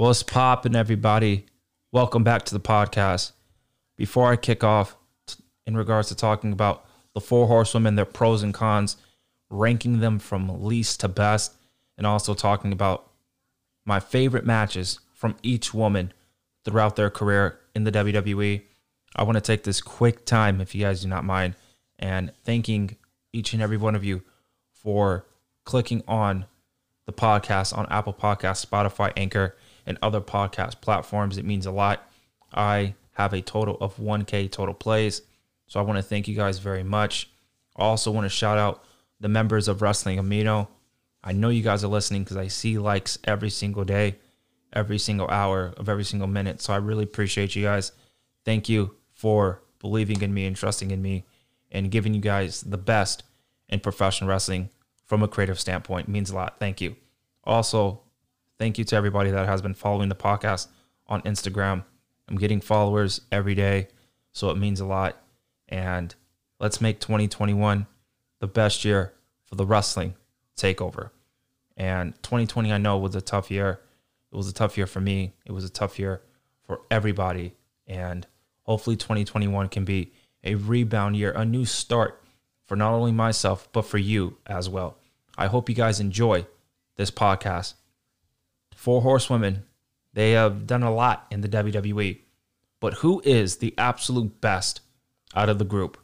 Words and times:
What's 0.00 0.22
poppin', 0.22 0.74
everybody? 0.74 1.44
Welcome 1.92 2.24
back 2.24 2.46
to 2.46 2.54
the 2.54 2.58
podcast. 2.58 3.32
Before 3.98 4.32
I 4.32 4.36
kick 4.36 4.64
off, 4.64 4.96
in 5.66 5.76
regards 5.76 6.08
to 6.08 6.14
talking 6.14 6.54
about 6.54 6.86
the 7.12 7.20
four 7.20 7.48
horsewomen, 7.48 7.96
their 7.96 8.06
pros 8.06 8.42
and 8.42 8.54
cons, 8.54 8.96
ranking 9.50 10.00
them 10.00 10.18
from 10.18 10.64
least 10.64 11.00
to 11.00 11.08
best, 11.08 11.52
and 11.98 12.06
also 12.06 12.32
talking 12.32 12.72
about 12.72 13.10
my 13.84 14.00
favorite 14.00 14.46
matches 14.46 15.00
from 15.12 15.36
each 15.42 15.74
woman 15.74 16.14
throughout 16.64 16.96
their 16.96 17.10
career 17.10 17.60
in 17.74 17.84
the 17.84 17.92
WWE, 17.92 18.62
I 19.14 19.22
want 19.22 19.34
to 19.34 19.42
take 19.42 19.64
this 19.64 19.82
quick 19.82 20.24
time, 20.24 20.62
if 20.62 20.74
you 20.74 20.80
guys 20.80 21.02
do 21.02 21.08
not 21.08 21.26
mind, 21.26 21.56
and 21.98 22.32
thanking 22.42 22.96
each 23.34 23.52
and 23.52 23.60
every 23.60 23.76
one 23.76 23.94
of 23.94 24.02
you 24.02 24.22
for 24.72 25.26
clicking 25.66 26.02
on 26.08 26.46
the 27.04 27.12
podcast 27.12 27.76
on 27.76 27.86
Apple 27.90 28.14
Podcasts, 28.14 28.64
Spotify, 28.64 29.12
Anchor, 29.14 29.56
and 29.86 29.98
other 30.02 30.20
podcast 30.20 30.80
platforms. 30.80 31.38
It 31.38 31.44
means 31.44 31.66
a 31.66 31.70
lot. 31.70 32.08
I 32.52 32.94
have 33.12 33.32
a 33.32 33.42
total 33.42 33.76
of 33.80 33.96
1K 33.96 34.50
total 34.50 34.74
plays. 34.74 35.22
So 35.66 35.78
I 35.78 35.82
want 35.82 35.98
to 35.98 36.02
thank 36.02 36.26
you 36.26 36.34
guys 36.34 36.58
very 36.58 36.82
much. 36.82 37.30
I 37.76 37.82
also 37.82 38.10
want 38.10 38.24
to 38.24 38.28
shout 38.28 38.58
out 38.58 38.84
the 39.20 39.28
members 39.28 39.68
of 39.68 39.82
Wrestling 39.82 40.18
Amino. 40.18 40.68
I 41.22 41.32
know 41.32 41.50
you 41.50 41.62
guys 41.62 41.84
are 41.84 41.88
listening 41.88 42.24
because 42.24 42.36
I 42.36 42.48
see 42.48 42.78
likes 42.78 43.18
every 43.24 43.50
single 43.50 43.84
day, 43.84 44.16
every 44.72 44.98
single 44.98 45.28
hour 45.28 45.74
of 45.76 45.88
every 45.88 46.04
single 46.04 46.28
minute. 46.28 46.60
So 46.60 46.72
I 46.72 46.76
really 46.76 47.04
appreciate 47.04 47.54
you 47.54 47.62
guys. 47.62 47.92
Thank 48.44 48.68
you 48.68 48.96
for 49.12 49.62
believing 49.80 50.22
in 50.22 50.32
me 50.32 50.46
and 50.46 50.56
trusting 50.56 50.90
in 50.90 51.02
me 51.02 51.24
and 51.70 51.90
giving 51.90 52.14
you 52.14 52.20
guys 52.20 52.62
the 52.62 52.78
best 52.78 53.22
in 53.68 53.80
professional 53.80 54.28
wrestling 54.28 54.70
from 55.06 55.22
a 55.22 55.28
creative 55.28 55.60
standpoint. 55.60 56.08
It 56.08 56.12
means 56.12 56.30
a 56.30 56.34
lot. 56.34 56.58
Thank 56.58 56.80
you. 56.80 56.96
Also, 57.44 58.00
thank 58.60 58.76
you 58.76 58.84
to 58.84 58.94
everybody 58.94 59.30
that 59.30 59.46
has 59.46 59.62
been 59.62 59.72
following 59.72 60.10
the 60.10 60.14
podcast 60.14 60.68
on 61.06 61.22
Instagram. 61.22 61.82
I'm 62.28 62.36
getting 62.36 62.60
followers 62.60 63.22
every 63.32 63.54
day, 63.54 63.88
so 64.32 64.50
it 64.50 64.58
means 64.58 64.80
a 64.80 64.84
lot. 64.84 65.16
And 65.70 66.14
let's 66.58 66.78
make 66.78 67.00
2021 67.00 67.86
the 68.38 68.46
best 68.46 68.84
year 68.84 69.14
for 69.46 69.54
the 69.54 69.64
wrestling 69.64 70.14
takeover. 70.58 71.08
And 71.74 72.12
2020, 72.22 72.70
I 72.70 72.76
know, 72.76 72.98
was 72.98 73.14
a 73.14 73.22
tough 73.22 73.50
year. 73.50 73.80
It 74.30 74.36
was 74.36 74.46
a 74.46 74.52
tough 74.52 74.76
year 74.76 74.86
for 74.86 75.00
me. 75.00 75.32
It 75.46 75.52
was 75.52 75.64
a 75.64 75.70
tough 75.70 75.98
year 75.98 76.20
for 76.66 76.82
everybody. 76.90 77.54
And 77.86 78.26
hopefully, 78.64 78.96
2021 78.96 79.70
can 79.70 79.86
be 79.86 80.12
a 80.44 80.56
rebound 80.56 81.16
year, 81.16 81.32
a 81.32 81.46
new 81.46 81.64
start 81.64 82.22
for 82.66 82.76
not 82.76 82.92
only 82.92 83.12
myself, 83.12 83.70
but 83.72 83.86
for 83.86 83.96
you 83.96 84.36
as 84.44 84.68
well. 84.68 84.98
I 85.38 85.46
hope 85.46 85.70
you 85.70 85.74
guys 85.74 85.98
enjoy 85.98 86.44
this 86.96 87.10
podcast. 87.10 87.72
Four 88.80 89.02
Horsewomen, 89.02 89.64
they 90.14 90.30
have 90.30 90.66
done 90.66 90.82
a 90.82 90.90
lot 90.90 91.26
in 91.30 91.42
the 91.42 91.50
WWE, 91.50 92.20
but 92.80 92.94
who 92.94 93.20
is 93.26 93.56
the 93.56 93.74
absolute 93.76 94.40
best 94.40 94.80
out 95.36 95.50
of 95.50 95.58
the 95.58 95.66
group? 95.66 95.98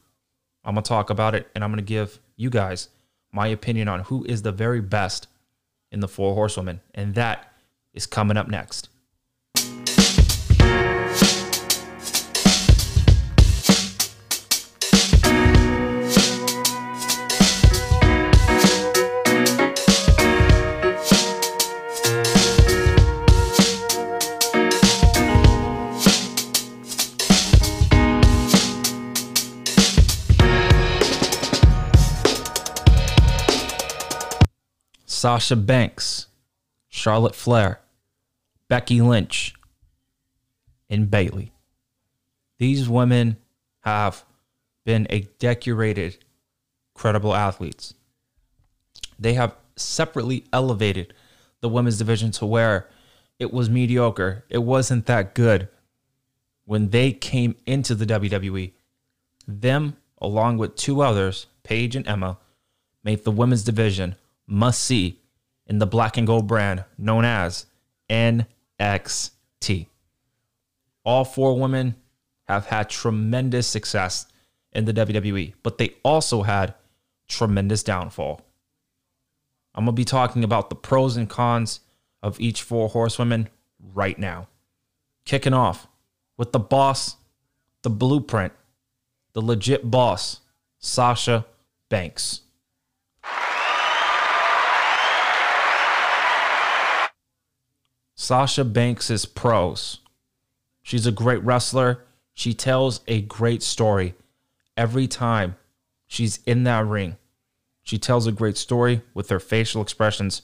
I'm 0.62 0.74
going 0.74 0.82
to 0.82 0.88
talk 0.88 1.08
about 1.08 1.34
it 1.34 1.48
and 1.54 1.64
I'm 1.64 1.70
going 1.70 1.78
to 1.78 1.82
give 1.82 2.20
you 2.36 2.50
guys 2.50 2.90
my 3.32 3.46
opinion 3.46 3.88
on 3.88 4.00
who 4.00 4.26
is 4.26 4.42
the 4.42 4.52
very 4.52 4.82
best 4.82 5.26
in 5.90 6.00
the 6.00 6.06
Four 6.06 6.34
Horsewomen. 6.34 6.82
And 6.94 7.14
that 7.14 7.50
is 7.94 8.04
coming 8.04 8.36
up 8.36 8.46
next. 8.46 8.90
Sasha 35.26 35.56
Banks, 35.56 36.28
Charlotte 36.86 37.34
Flair, 37.34 37.80
Becky 38.68 39.00
Lynch, 39.00 39.54
and 40.88 41.10
Bayley. 41.10 41.52
These 42.58 42.88
women 42.88 43.36
have 43.80 44.24
been 44.84 45.08
a 45.10 45.22
decorated, 45.40 46.18
credible 46.94 47.34
athletes. 47.34 47.94
They 49.18 49.34
have 49.34 49.56
separately 49.74 50.44
elevated 50.52 51.12
the 51.60 51.68
women's 51.70 51.98
division 51.98 52.30
to 52.30 52.46
where 52.46 52.88
it 53.40 53.52
was 53.52 53.68
mediocre. 53.68 54.44
It 54.48 54.58
wasn't 54.58 55.06
that 55.06 55.34
good 55.34 55.66
when 56.66 56.90
they 56.90 57.10
came 57.10 57.56
into 57.66 57.96
the 57.96 58.06
WWE. 58.06 58.74
Them, 59.48 59.96
along 60.18 60.58
with 60.58 60.76
two 60.76 61.00
others, 61.00 61.46
Paige 61.64 61.96
and 61.96 62.06
Emma, 62.06 62.38
made 63.02 63.24
the 63.24 63.32
women's 63.32 63.64
division 63.64 64.14
must 64.46 64.80
see 64.80 65.20
in 65.66 65.78
the 65.78 65.86
black 65.86 66.16
and 66.16 66.26
gold 66.26 66.46
brand 66.46 66.84
known 66.96 67.24
as 67.24 67.66
NXT. 68.08 69.86
All 71.04 71.24
four 71.24 71.58
women 71.58 71.96
have 72.44 72.66
had 72.66 72.88
tremendous 72.88 73.66
success 73.66 74.26
in 74.72 74.84
the 74.84 74.92
WWE, 74.92 75.54
but 75.62 75.78
they 75.78 75.94
also 76.04 76.42
had 76.42 76.74
tremendous 77.28 77.82
downfall. 77.82 78.40
I'm 79.74 79.84
going 79.84 79.94
to 79.94 80.00
be 80.00 80.04
talking 80.04 80.44
about 80.44 80.70
the 80.70 80.76
pros 80.76 81.16
and 81.16 81.28
cons 81.28 81.80
of 82.22 82.40
each 82.40 82.62
four 82.62 82.88
horsewomen 82.88 83.48
right 83.94 84.18
now. 84.18 84.48
Kicking 85.24 85.52
off 85.52 85.86
with 86.36 86.52
the 86.52 86.58
boss, 86.58 87.16
the 87.82 87.90
blueprint, 87.90 88.52
the 89.32 89.42
legit 89.42 89.90
boss, 89.90 90.40
Sasha 90.78 91.46
Banks. 91.88 92.42
Sasha 98.18 98.64
Banks 98.64 99.10
is 99.10 99.26
pros. 99.26 99.98
She's 100.82 101.06
a 101.06 101.12
great 101.12 101.42
wrestler. 101.44 102.06
She 102.32 102.54
tells 102.54 103.00
a 103.06 103.20
great 103.20 103.62
story 103.62 104.14
every 104.74 105.06
time 105.06 105.56
she's 106.06 106.40
in 106.46 106.64
that 106.64 106.86
ring. 106.86 107.18
She 107.82 107.98
tells 107.98 108.26
a 108.26 108.32
great 108.32 108.56
story 108.56 109.02
with 109.12 109.28
her 109.28 109.38
facial 109.38 109.82
expressions, 109.82 110.42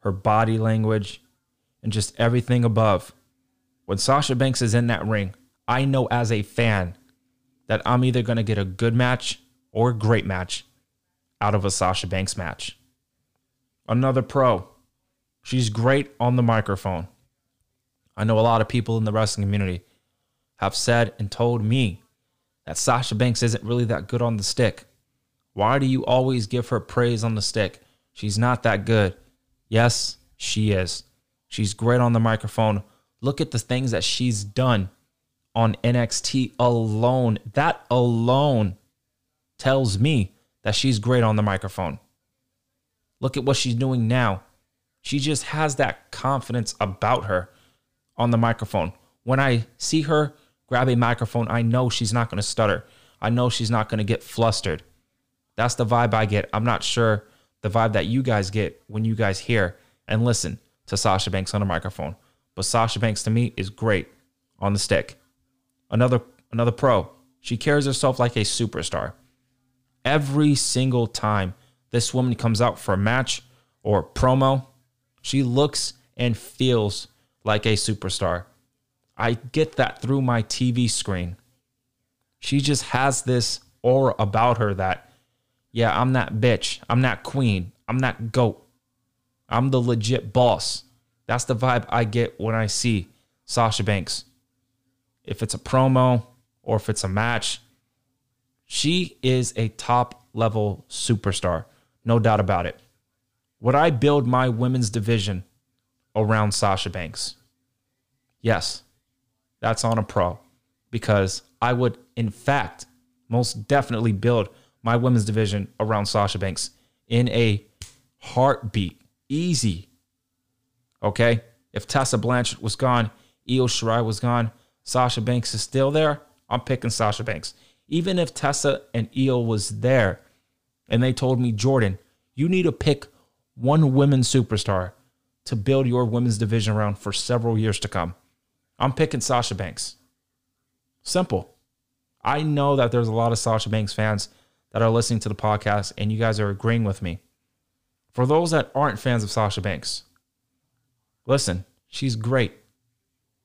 her 0.00 0.12
body 0.12 0.58
language, 0.58 1.22
and 1.82 1.92
just 1.92 2.14
everything 2.20 2.62
above. 2.62 3.14
When 3.86 3.96
Sasha 3.96 4.36
Banks 4.36 4.60
is 4.60 4.74
in 4.74 4.86
that 4.88 5.06
ring, 5.06 5.34
I 5.66 5.86
know 5.86 6.06
as 6.10 6.30
a 6.30 6.42
fan 6.42 6.94
that 7.68 7.80
I'm 7.86 8.04
either 8.04 8.20
going 8.20 8.36
to 8.36 8.42
get 8.42 8.58
a 8.58 8.66
good 8.66 8.94
match 8.94 9.40
or 9.72 9.90
a 9.90 9.98
great 9.98 10.26
match 10.26 10.66
out 11.40 11.54
of 11.54 11.64
a 11.64 11.70
Sasha 11.70 12.06
Banks 12.06 12.36
match. 12.36 12.78
Another 13.88 14.22
pro. 14.22 14.68
She's 15.42 15.70
great 15.70 16.10
on 16.20 16.36
the 16.36 16.42
microphone. 16.42 17.08
I 18.16 18.24
know 18.24 18.38
a 18.38 18.40
lot 18.40 18.60
of 18.60 18.68
people 18.68 18.98
in 18.98 19.04
the 19.04 19.12
wrestling 19.12 19.46
community 19.46 19.82
have 20.56 20.74
said 20.74 21.14
and 21.18 21.30
told 21.30 21.62
me 21.62 22.02
that 22.66 22.76
Sasha 22.76 23.14
Banks 23.14 23.42
isn't 23.42 23.64
really 23.64 23.84
that 23.86 24.08
good 24.08 24.20
on 24.20 24.36
the 24.36 24.42
stick. 24.42 24.84
Why 25.54 25.78
do 25.78 25.86
you 25.86 26.04
always 26.04 26.46
give 26.46 26.68
her 26.68 26.80
praise 26.80 27.24
on 27.24 27.34
the 27.34 27.42
stick? 27.42 27.80
She's 28.12 28.38
not 28.38 28.64
that 28.64 28.84
good. 28.84 29.16
Yes, 29.68 30.18
she 30.36 30.72
is. 30.72 31.04
She's 31.46 31.74
great 31.74 32.00
on 32.00 32.12
the 32.12 32.20
microphone. 32.20 32.82
Look 33.20 33.40
at 33.40 33.52
the 33.52 33.58
things 33.58 33.92
that 33.92 34.04
she's 34.04 34.44
done 34.44 34.90
on 35.54 35.76
NXT 35.82 36.52
alone. 36.58 37.38
That 37.54 37.84
alone 37.90 38.76
tells 39.58 39.98
me 39.98 40.34
that 40.62 40.74
she's 40.74 40.98
great 40.98 41.22
on 41.22 41.36
the 41.36 41.42
microphone. 41.42 41.98
Look 43.20 43.36
at 43.36 43.44
what 43.44 43.56
she's 43.56 43.74
doing 43.74 44.08
now. 44.08 44.42
She 45.00 45.18
just 45.18 45.44
has 45.44 45.76
that 45.76 46.10
confidence 46.10 46.74
about 46.80 47.24
her 47.24 47.50
on 48.16 48.30
the 48.30 48.36
microphone. 48.36 48.92
When 49.24 49.40
I 49.40 49.66
see 49.76 50.02
her 50.02 50.34
grab 50.66 50.88
a 50.88 50.96
microphone, 50.96 51.48
I 51.48 51.62
know 51.62 51.88
she's 51.88 52.12
not 52.12 52.30
going 52.30 52.36
to 52.36 52.42
stutter. 52.42 52.84
I 53.20 53.30
know 53.30 53.48
she's 53.48 53.70
not 53.70 53.88
going 53.88 53.98
to 53.98 54.04
get 54.04 54.22
flustered. 54.22 54.82
That's 55.56 55.74
the 55.74 55.86
vibe 55.86 56.14
I 56.14 56.26
get. 56.26 56.48
I'm 56.52 56.64
not 56.64 56.82
sure 56.82 57.24
the 57.62 57.70
vibe 57.70 57.94
that 57.94 58.06
you 58.06 58.22
guys 58.22 58.50
get 58.50 58.80
when 58.86 59.04
you 59.04 59.14
guys 59.14 59.40
hear 59.40 59.76
and 60.06 60.24
listen 60.24 60.60
to 60.86 60.96
Sasha 60.96 61.30
Banks 61.30 61.54
on 61.54 61.60
the 61.60 61.66
microphone. 61.66 62.16
But 62.54 62.64
Sasha 62.64 62.98
Banks 62.98 63.22
to 63.24 63.30
me 63.30 63.54
is 63.56 63.70
great 63.70 64.08
on 64.58 64.72
the 64.72 64.78
stick. 64.78 65.20
Another 65.90 66.20
another 66.52 66.72
pro. 66.72 67.10
She 67.40 67.56
carries 67.56 67.86
herself 67.86 68.18
like 68.18 68.36
a 68.36 68.40
superstar. 68.40 69.12
Every 70.04 70.54
single 70.54 71.06
time 71.06 71.54
this 71.90 72.12
woman 72.12 72.34
comes 72.34 72.60
out 72.60 72.78
for 72.78 72.94
a 72.94 72.98
match 72.98 73.42
or 73.82 74.02
promo, 74.02 74.66
she 75.28 75.42
looks 75.42 75.92
and 76.16 76.34
feels 76.34 77.08
like 77.44 77.66
a 77.66 77.74
superstar. 77.74 78.44
I 79.14 79.34
get 79.34 79.72
that 79.72 80.00
through 80.00 80.22
my 80.22 80.42
TV 80.42 80.90
screen. 80.90 81.36
She 82.38 82.60
just 82.60 82.84
has 82.84 83.22
this 83.22 83.60
aura 83.82 84.14
about 84.18 84.56
her 84.56 84.72
that, 84.72 85.12
yeah, 85.70 86.00
I'm 86.00 86.14
that 86.14 86.36
bitch. 86.36 86.80
I'm 86.88 87.02
that 87.02 87.24
queen. 87.24 87.72
I'm 87.86 87.98
that 87.98 88.32
goat. 88.32 88.66
I'm 89.50 89.70
the 89.70 89.82
legit 89.82 90.32
boss. 90.32 90.84
That's 91.26 91.44
the 91.44 91.54
vibe 91.54 91.84
I 91.90 92.04
get 92.04 92.40
when 92.40 92.54
I 92.54 92.66
see 92.66 93.08
Sasha 93.44 93.84
Banks. 93.84 94.24
If 95.24 95.42
it's 95.42 95.52
a 95.52 95.58
promo 95.58 96.26
or 96.62 96.76
if 96.76 96.88
it's 96.88 97.04
a 97.04 97.08
match, 97.08 97.60
she 98.64 99.18
is 99.22 99.52
a 99.56 99.68
top 99.68 100.24
level 100.32 100.86
superstar. 100.88 101.66
No 102.02 102.18
doubt 102.18 102.40
about 102.40 102.64
it. 102.64 102.80
Would 103.60 103.74
I 103.74 103.90
build 103.90 104.26
my 104.26 104.48
women's 104.48 104.90
division 104.90 105.44
around 106.14 106.52
Sasha 106.52 106.90
Banks? 106.90 107.36
Yes, 108.40 108.82
that's 109.60 109.84
on 109.84 109.98
a 109.98 110.02
pro 110.02 110.38
because 110.90 111.42
I 111.60 111.72
would, 111.72 111.98
in 112.16 112.30
fact, 112.30 112.86
most 113.28 113.66
definitely 113.68 114.12
build 114.12 114.48
my 114.82 114.96
women's 114.96 115.24
division 115.24 115.68
around 115.80 116.06
Sasha 116.06 116.38
Banks 116.38 116.70
in 117.08 117.28
a 117.30 117.64
heartbeat. 118.18 119.00
Easy. 119.28 119.88
Okay? 121.02 121.42
If 121.72 121.86
Tessa 121.86 122.16
Blanchard 122.16 122.60
was 122.60 122.76
gone, 122.76 123.10
Io 123.48 123.66
Shirai 123.66 124.04
was 124.04 124.20
gone, 124.20 124.52
Sasha 124.84 125.20
Banks 125.20 125.54
is 125.54 125.62
still 125.62 125.90
there, 125.90 126.22
I'm 126.48 126.60
picking 126.60 126.90
Sasha 126.90 127.24
Banks. 127.24 127.54
Even 127.88 128.18
if 128.18 128.34
Tessa 128.34 128.82
and 128.94 129.08
Io 129.18 129.40
was 129.40 129.80
there 129.80 130.20
and 130.88 131.02
they 131.02 131.12
told 131.12 131.40
me, 131.40 131.52
Jordan, 131.52 131.98
you 132.34 132.48
need 132.48 132.62
to 132.62 132.72
pick 132.72 133.06
one 133.60 133.94
women's 133.94 134.28
superstar 134.28 134.92
to 135.44 135.56
build 135.56 135.86
your 135.86 136.04
women's 136.04 136.38
division 136.38 136.74
around 136.74 136.98
for 136.98 137.12
several 137.12 137.58
years 137.58 137.80
to 137.80 137.88
come. 137.88 138.14
I'm 138.78 138.92
picking 138.92 139.20
Sasha 139.20 139.54
Banks. 139.54 139.96
Simple. 141.02 141.54
I 142.22 142.42
know 142.42 142.76
that 142.76 142.92
there's 142.92 143.08
a 143.08 143.12
lot 143.12 143.32
of 143.32 143.38
Sasha 143.38 143.68
Banks 143.68 143.92
fans 143.92 144.28
that 144.72 144.82
are 144.82 144.90
listening 144.90 145.20
to 145.20 145.28
the 145.28 145.34
podcast 145.34 145.92
and 145.98 146.12
you 146.12 146.18
guys 146.18 146.38
are 146.38 146.50
agreeing 146.50 146.84
with 146.84 147.02
me. 147.02 147.18
For 148.12 148.26
those 148.26 148.50
that 148.50 148.70
aren't 148.74 148.98
fans 148.98 149.24
of 149.24 149.30
Sasha 149.30 149.60
Banks, 149.60 150.04
listen, 151.26 151.64
she's 151.88 152.16
great. 152.16 152.52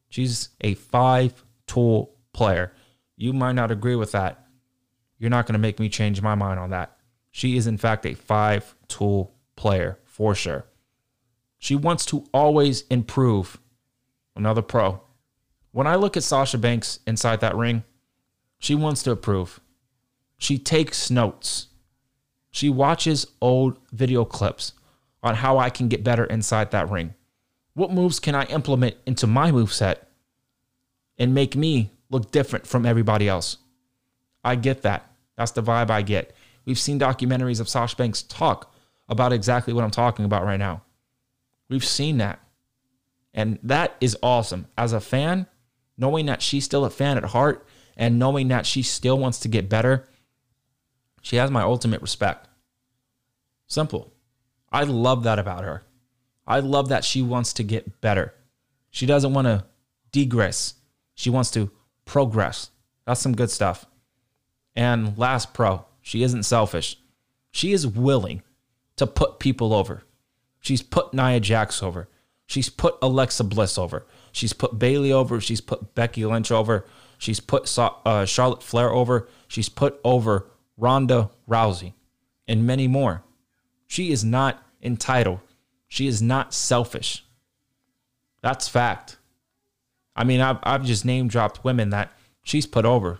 She's 0.09 0.49
a 0.61 0.75
five 0.75 1.43
tool 1.65 2.15
player. 2.33 2.73
You 3.15 3.33
might 3.33 3.53
not 3.53 3.71
agree 3.71 3.95
with 3.95 4.11
that. 4.11 4.45
You're 5.17 5.29
not 5.29 5.45
going 5.47 5.53
to 5.53 5.59
make 5.59 5.79
me 5.79 5.89
change 5.89 6.21
my 6.21 6.35
mind 6.35 6.59
on 6.59 6.71
that. 6.71 6.97
She 7.31 7.57
is, 7.57 7.65
in 7.65 7.77
fact, 7.77 8.05
a 8.05 8.13
five 8.13 8.75
tool 8.87 9.33
player 9.55 9.97
for 10.13 10.35
sure. 10.35 10.63
She 11.57 11.75
wants 11.75 12.05
to 12.05 12.23
always 12.31 12.83
improve. 12.91 13.59
Another 14.35 14.61
pro. 14.61 15.01
When 15.71 15.87
I 15.87 15.95
look 15.95 16.15
at 16.15 16.23
Sasha 16.23 16.59
Banks 16.59 16.99
inside 17.07 17.41
that 17.41 17.55
ring, 17.55 17.83
she 18.59 18.75
wants 18.75 19.01
to 19.03 19.11
improve. 19.11 19.59
She 20.37 20.59
takes 20.59 21.09
notes. 21.09 21.67
She 22.51 22.69
watches 22.69 23.25
old 23.41 23.79
video 23.91 24.23
clips 24.23 24.73
on 25.23 25.33
how 25.33 25.57
I 25.57 25.71
can 25.71 25.87
get 25.87 26.03
better 26.03 26.25
inside 26.25 26.69
that 26.71 26.91
ring. 26.91 27.15
What 27.73 27.91
moves 27.91 28.19
can 28.19 28.35
I 28.35 28.43
implement 28.45 28.97
into 29.07 29.25
my 29.25 29.51
move 29.51 29.73
set 29.73 30.07
and 31.17 31.33
make 31.33 31.55
me 31.55 31.89
look 32.11 32.29
different 32.29 32.67
from 32.67 32.85
everybody 32.85 33.27
else? 33.27 33.57
I 34.43 34.57
get 34.57 34.83
that. 34.83 35.11
That's 35.37 35.53
the 35.53 35.63
vibe 35.63 35.89
I 35.89 36.03
get. 36.03 36.35
We've 36.65 36.77
seen 36.77 36.99
documentaries 36.99 37.59
of 37.59 37.67
Sasha 37.67 37.95
Banks 37.95 38.21
talk 38.21 38.72
about 39.09 39.33
exactly 39.33 39.73
what 39.73 39.83
I'm 39.83 39.91
talking 39.91 40.25
about 40.25 40.43
right 40.43 40.59
now. 40.59 40.83
We've 41.69 41.85
seen 41.85 42.17
that. 42.17 42.39
And 43.33 43.59
that 43.63 43.95
is 43.99 44.17
awesome. 44.21 44.67
As 44.77 44.93
a 44.93 45.01
fan, 45.01 45.47
knowing 45.97 46.25
that 46.27 46.41
she's 46.41 46.65
still 46.65 46.85
a 46.85 46.89
fan 46.89 47.17
at 47.17 47.25
heart 47.25 47.67
and 47.97 48.19
knowing 48.19 48.47
that 48.49 48.65
she 48.65 48.83
still 48.83 49.17
wants 49.17 49.39
to 49.39 49.47
get 49.47 49.69
better, 49.69 50.07
she 51.21 51.37
has 51.37 51.49
my 51.49 51.61
ultimate 51.61 52.01
respect. 52.01 52.47
Simple. 53.67 54.13
I 54.71 54.83
love 54.83 55.23
that 55.23 55.39
about 55.39 55.63
her. 55.63 55.83
I 56.45 56.59
love 56.59 56.89
that 56.89 57.05
she 57.05 57.21
wants 57.21 57.53
to 57.53 57.63
get 57.63 58.01
better. 58.01 58.33
She 58.91 59.05
doesn't 59.05 59.33
want 59.33 59.47
to 59.47 59.65
degress. 60.11 60.75
She 61.15 61.29
wants 61.29 61.51
to 61.51 61.71
progress. 62.05 62.69
That's 63.05 63.21
some 63.21 63.35
good 63.35 63.49
stuff. 63.49 63.85
And 64.75 65.17
last 65.17 65.53
pro, 65.53 65.85
she 66.01 66.23
isn't 66.23 66.43
selfish. 66.43 66.97
She 67.51 67.71
is 67.71 67.87
willing 67.87 68.41
to 69.05 69.11
put 69.11 69.39
people 69.39 69.73
over. 69.73 70.03
She's 70.59 70.81
put 70.81 71.13
Nia 71.13 71.39
Jax 71.39 71.83
over. 71.83 72.07
She's 72.45 72.69
put 72.69 72.95
Alexa 73.01 73.43
Bliss 73.43 73.77
over. 73.77 74.05
She's 74.31 74.53
put 74.53 74.79
Bayley 74.79 75.11
over. 75.11 75.41
She's 75.41 75.61
put 75.61 75.93
Becky 75.93 76.25
Lynch 76.25 76.51
over. 76.51 76.85
She's 77.17 77.39
put 77.39 77.77
uh, 77.77 78.25
Charlotte 78.25 78.63
Flair 78.63 78.91
over. 78.91 79.27
She's 79.47 79.69
put 79.69 79.99
over 80.03 80.47
Ronda 80.77 81.29
Rousey 81.49 81.93
and 82.47 82.65
many 82.65 82.87
more. 82.87 83.23
She 83.87 84.11
is 84.11 84.23
not 84.23 84.63
entitled. 84.81 85.39
She 85.87 86.07
is 86.07 86.21
not 86.21 86.53
selfish. 86.53 87.25
That's 88.41 88.67
fact. 88.67 89.17
I 90.15 90.23
mean, 90.23 90.41
I've, 90.41 90.59
I've 90.63 90.83
just 90.85 91.05
name 91.05 91.27
dropped 91.27 91.63
women 91.63 91.89
that 91.89 92.11
she's 92.43 92.65
put 92.65 92.85
over. 92.85 93.19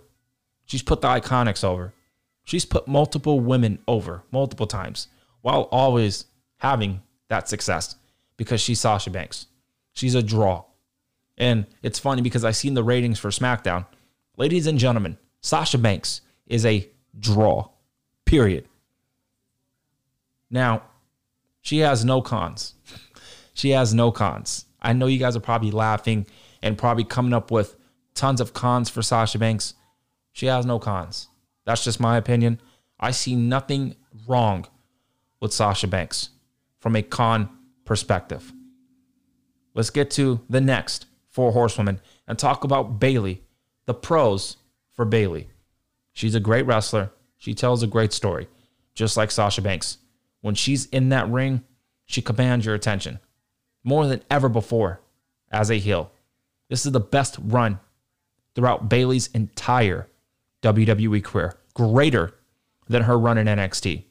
She's 0.65 0.83
put 0.83 1.01
the 1.01 1.07
iconics 1.07 1.63
over. 1.63 1.93
She's 2.45 2.65
put 2.65 2.87
multiple 2.87 3.39
women 3.39 3.79
over 3.87 4.23
multiple 4.31 4.67
times 4.67 5.07
while 5.43 5.63
always 5.71 6.25
having 6.57 7.01
that 7.27 7.47
success 7.47 7.95
because 8.37 8.59
she's 8.59 8.79
Sasha 8.79 9.11
Banks. 9.11 9.45
She's 9.91 10.15
a 10.15 10.23
draw. 10.23 10.63
And 11.37 11.67
it's 11.83 11.99
funny 11.99 12.21
because 12.21 12.43
I've 12.43 12.55
seen 12.55 12.73
the 12.73 12.83
ratings 12.83 13.19
for 13.19 13.29
SmackDown. 13.29 13.85
Ladies 14.37 14.65
and 14.65 14.79
gentlemen, 14.79 15.17
Sasha 15.41 15.77
Banks 15.77 16.21
is 16.47 16.65
a 16.65 16.89
draw. 17.19 17.69
Period. 18.25 18.67
Now, 20.49 20.83
she 21.61 21.79
has 21.79 22.05
no 22.05 22.21
cons. 22.21 22.75
she 23.53 23.71
has 23.71 23.93
no 23.93 24.11
cons. 24.11 24.65
I 24.81 24.93
know 24.93 25.07
you 25.07 25.19
guys 25.19 25.35
are 25.35 25.41
probably 25.41 25.71
laughing 25.71 26.25
and 26.61 26.77
probably 26.77 27.03
coming 27.03 27.33
up 27.33 27.51
with 27.51 27.75
tons 28.15 28.39
of 28.39 28.53
cons 28.53 28.89
for 28.89 29.01
Sasha 29.01 29.37
Banks. 29.37 29.73
She 30.31 30.45
has 30.45 30.65
no 30.65 30.79
cons. 30.79 31.27
That's 31.65 31.83
just 31.83 31.99
my 31.99 32.15
opinion. 32.15 32.61
I 32.97 33.11
see 33.11 33.35
nothing 33.35 33.95
wrong 34.25 34.67
with 35.43 35.51
Sasha 35.53 35.87
Banks 35.87 36.29
from 36.79 36.95
a 36.95 37.01
con 37.01 37.49
perspective. 37.83 38.53
Let's 39.73 39.89
get 39.89 40.09
to 40.11 40.39
the 40.49 40.61
next 40.61 41.05
four 41.29 41.51
horsewomen 41.51 41.99
and 42.25 42.39
talk 42.39 42.63
about 42.63 42.97
Bayley, 42.97 43.43
the 43.85 43.93
pros 43.93 44.55
for 44.93 45.03
Bayley. 45.03 45.49
She's 46.13 46.33
a 46.33 46.39
great 46.39 46.65
wrestler. 46.65 47.11
She 47.35 47.53
tells 47.53 47.83
a 47.83 47.87
great 47.87 48.13
story, 48.13 48.47
just 48.95 49.17
like 49.17 49.31
Sasha 49.31 49.61
Banks. 49.61 49.97
When 50.39 50.55
she's 50.55 50.85
in 50.85 51.09
that 51.09 51.27
ring, 51.27 51.61
she 52.05 52.21
commands 52.21 52.65
your 52.65 52.75
attention 52.75 53.19
more 53.83 54.07
than 54.07 54.23
ever 54.31 54.47
before 54.47 55.01
as 55.51 55.69
a 55.69 55.75
heel. 55.75 56.13
This 56.69 56.85
is 56.85 56.93
the 56.93 57.01
best 57.01 57.37
run 57.43 57.81
throughout 58.55 58.87
Bayley's 58.87 59.27
entire 59.33 60.07
WWE 60.61 61.21
career, 61.21 61.57
greater 61.73 62.33
than 62.87 63.03
her 63.03 63.19
run 63.19 63.37
in 63.37 63.47
NXT. 63.47 64.05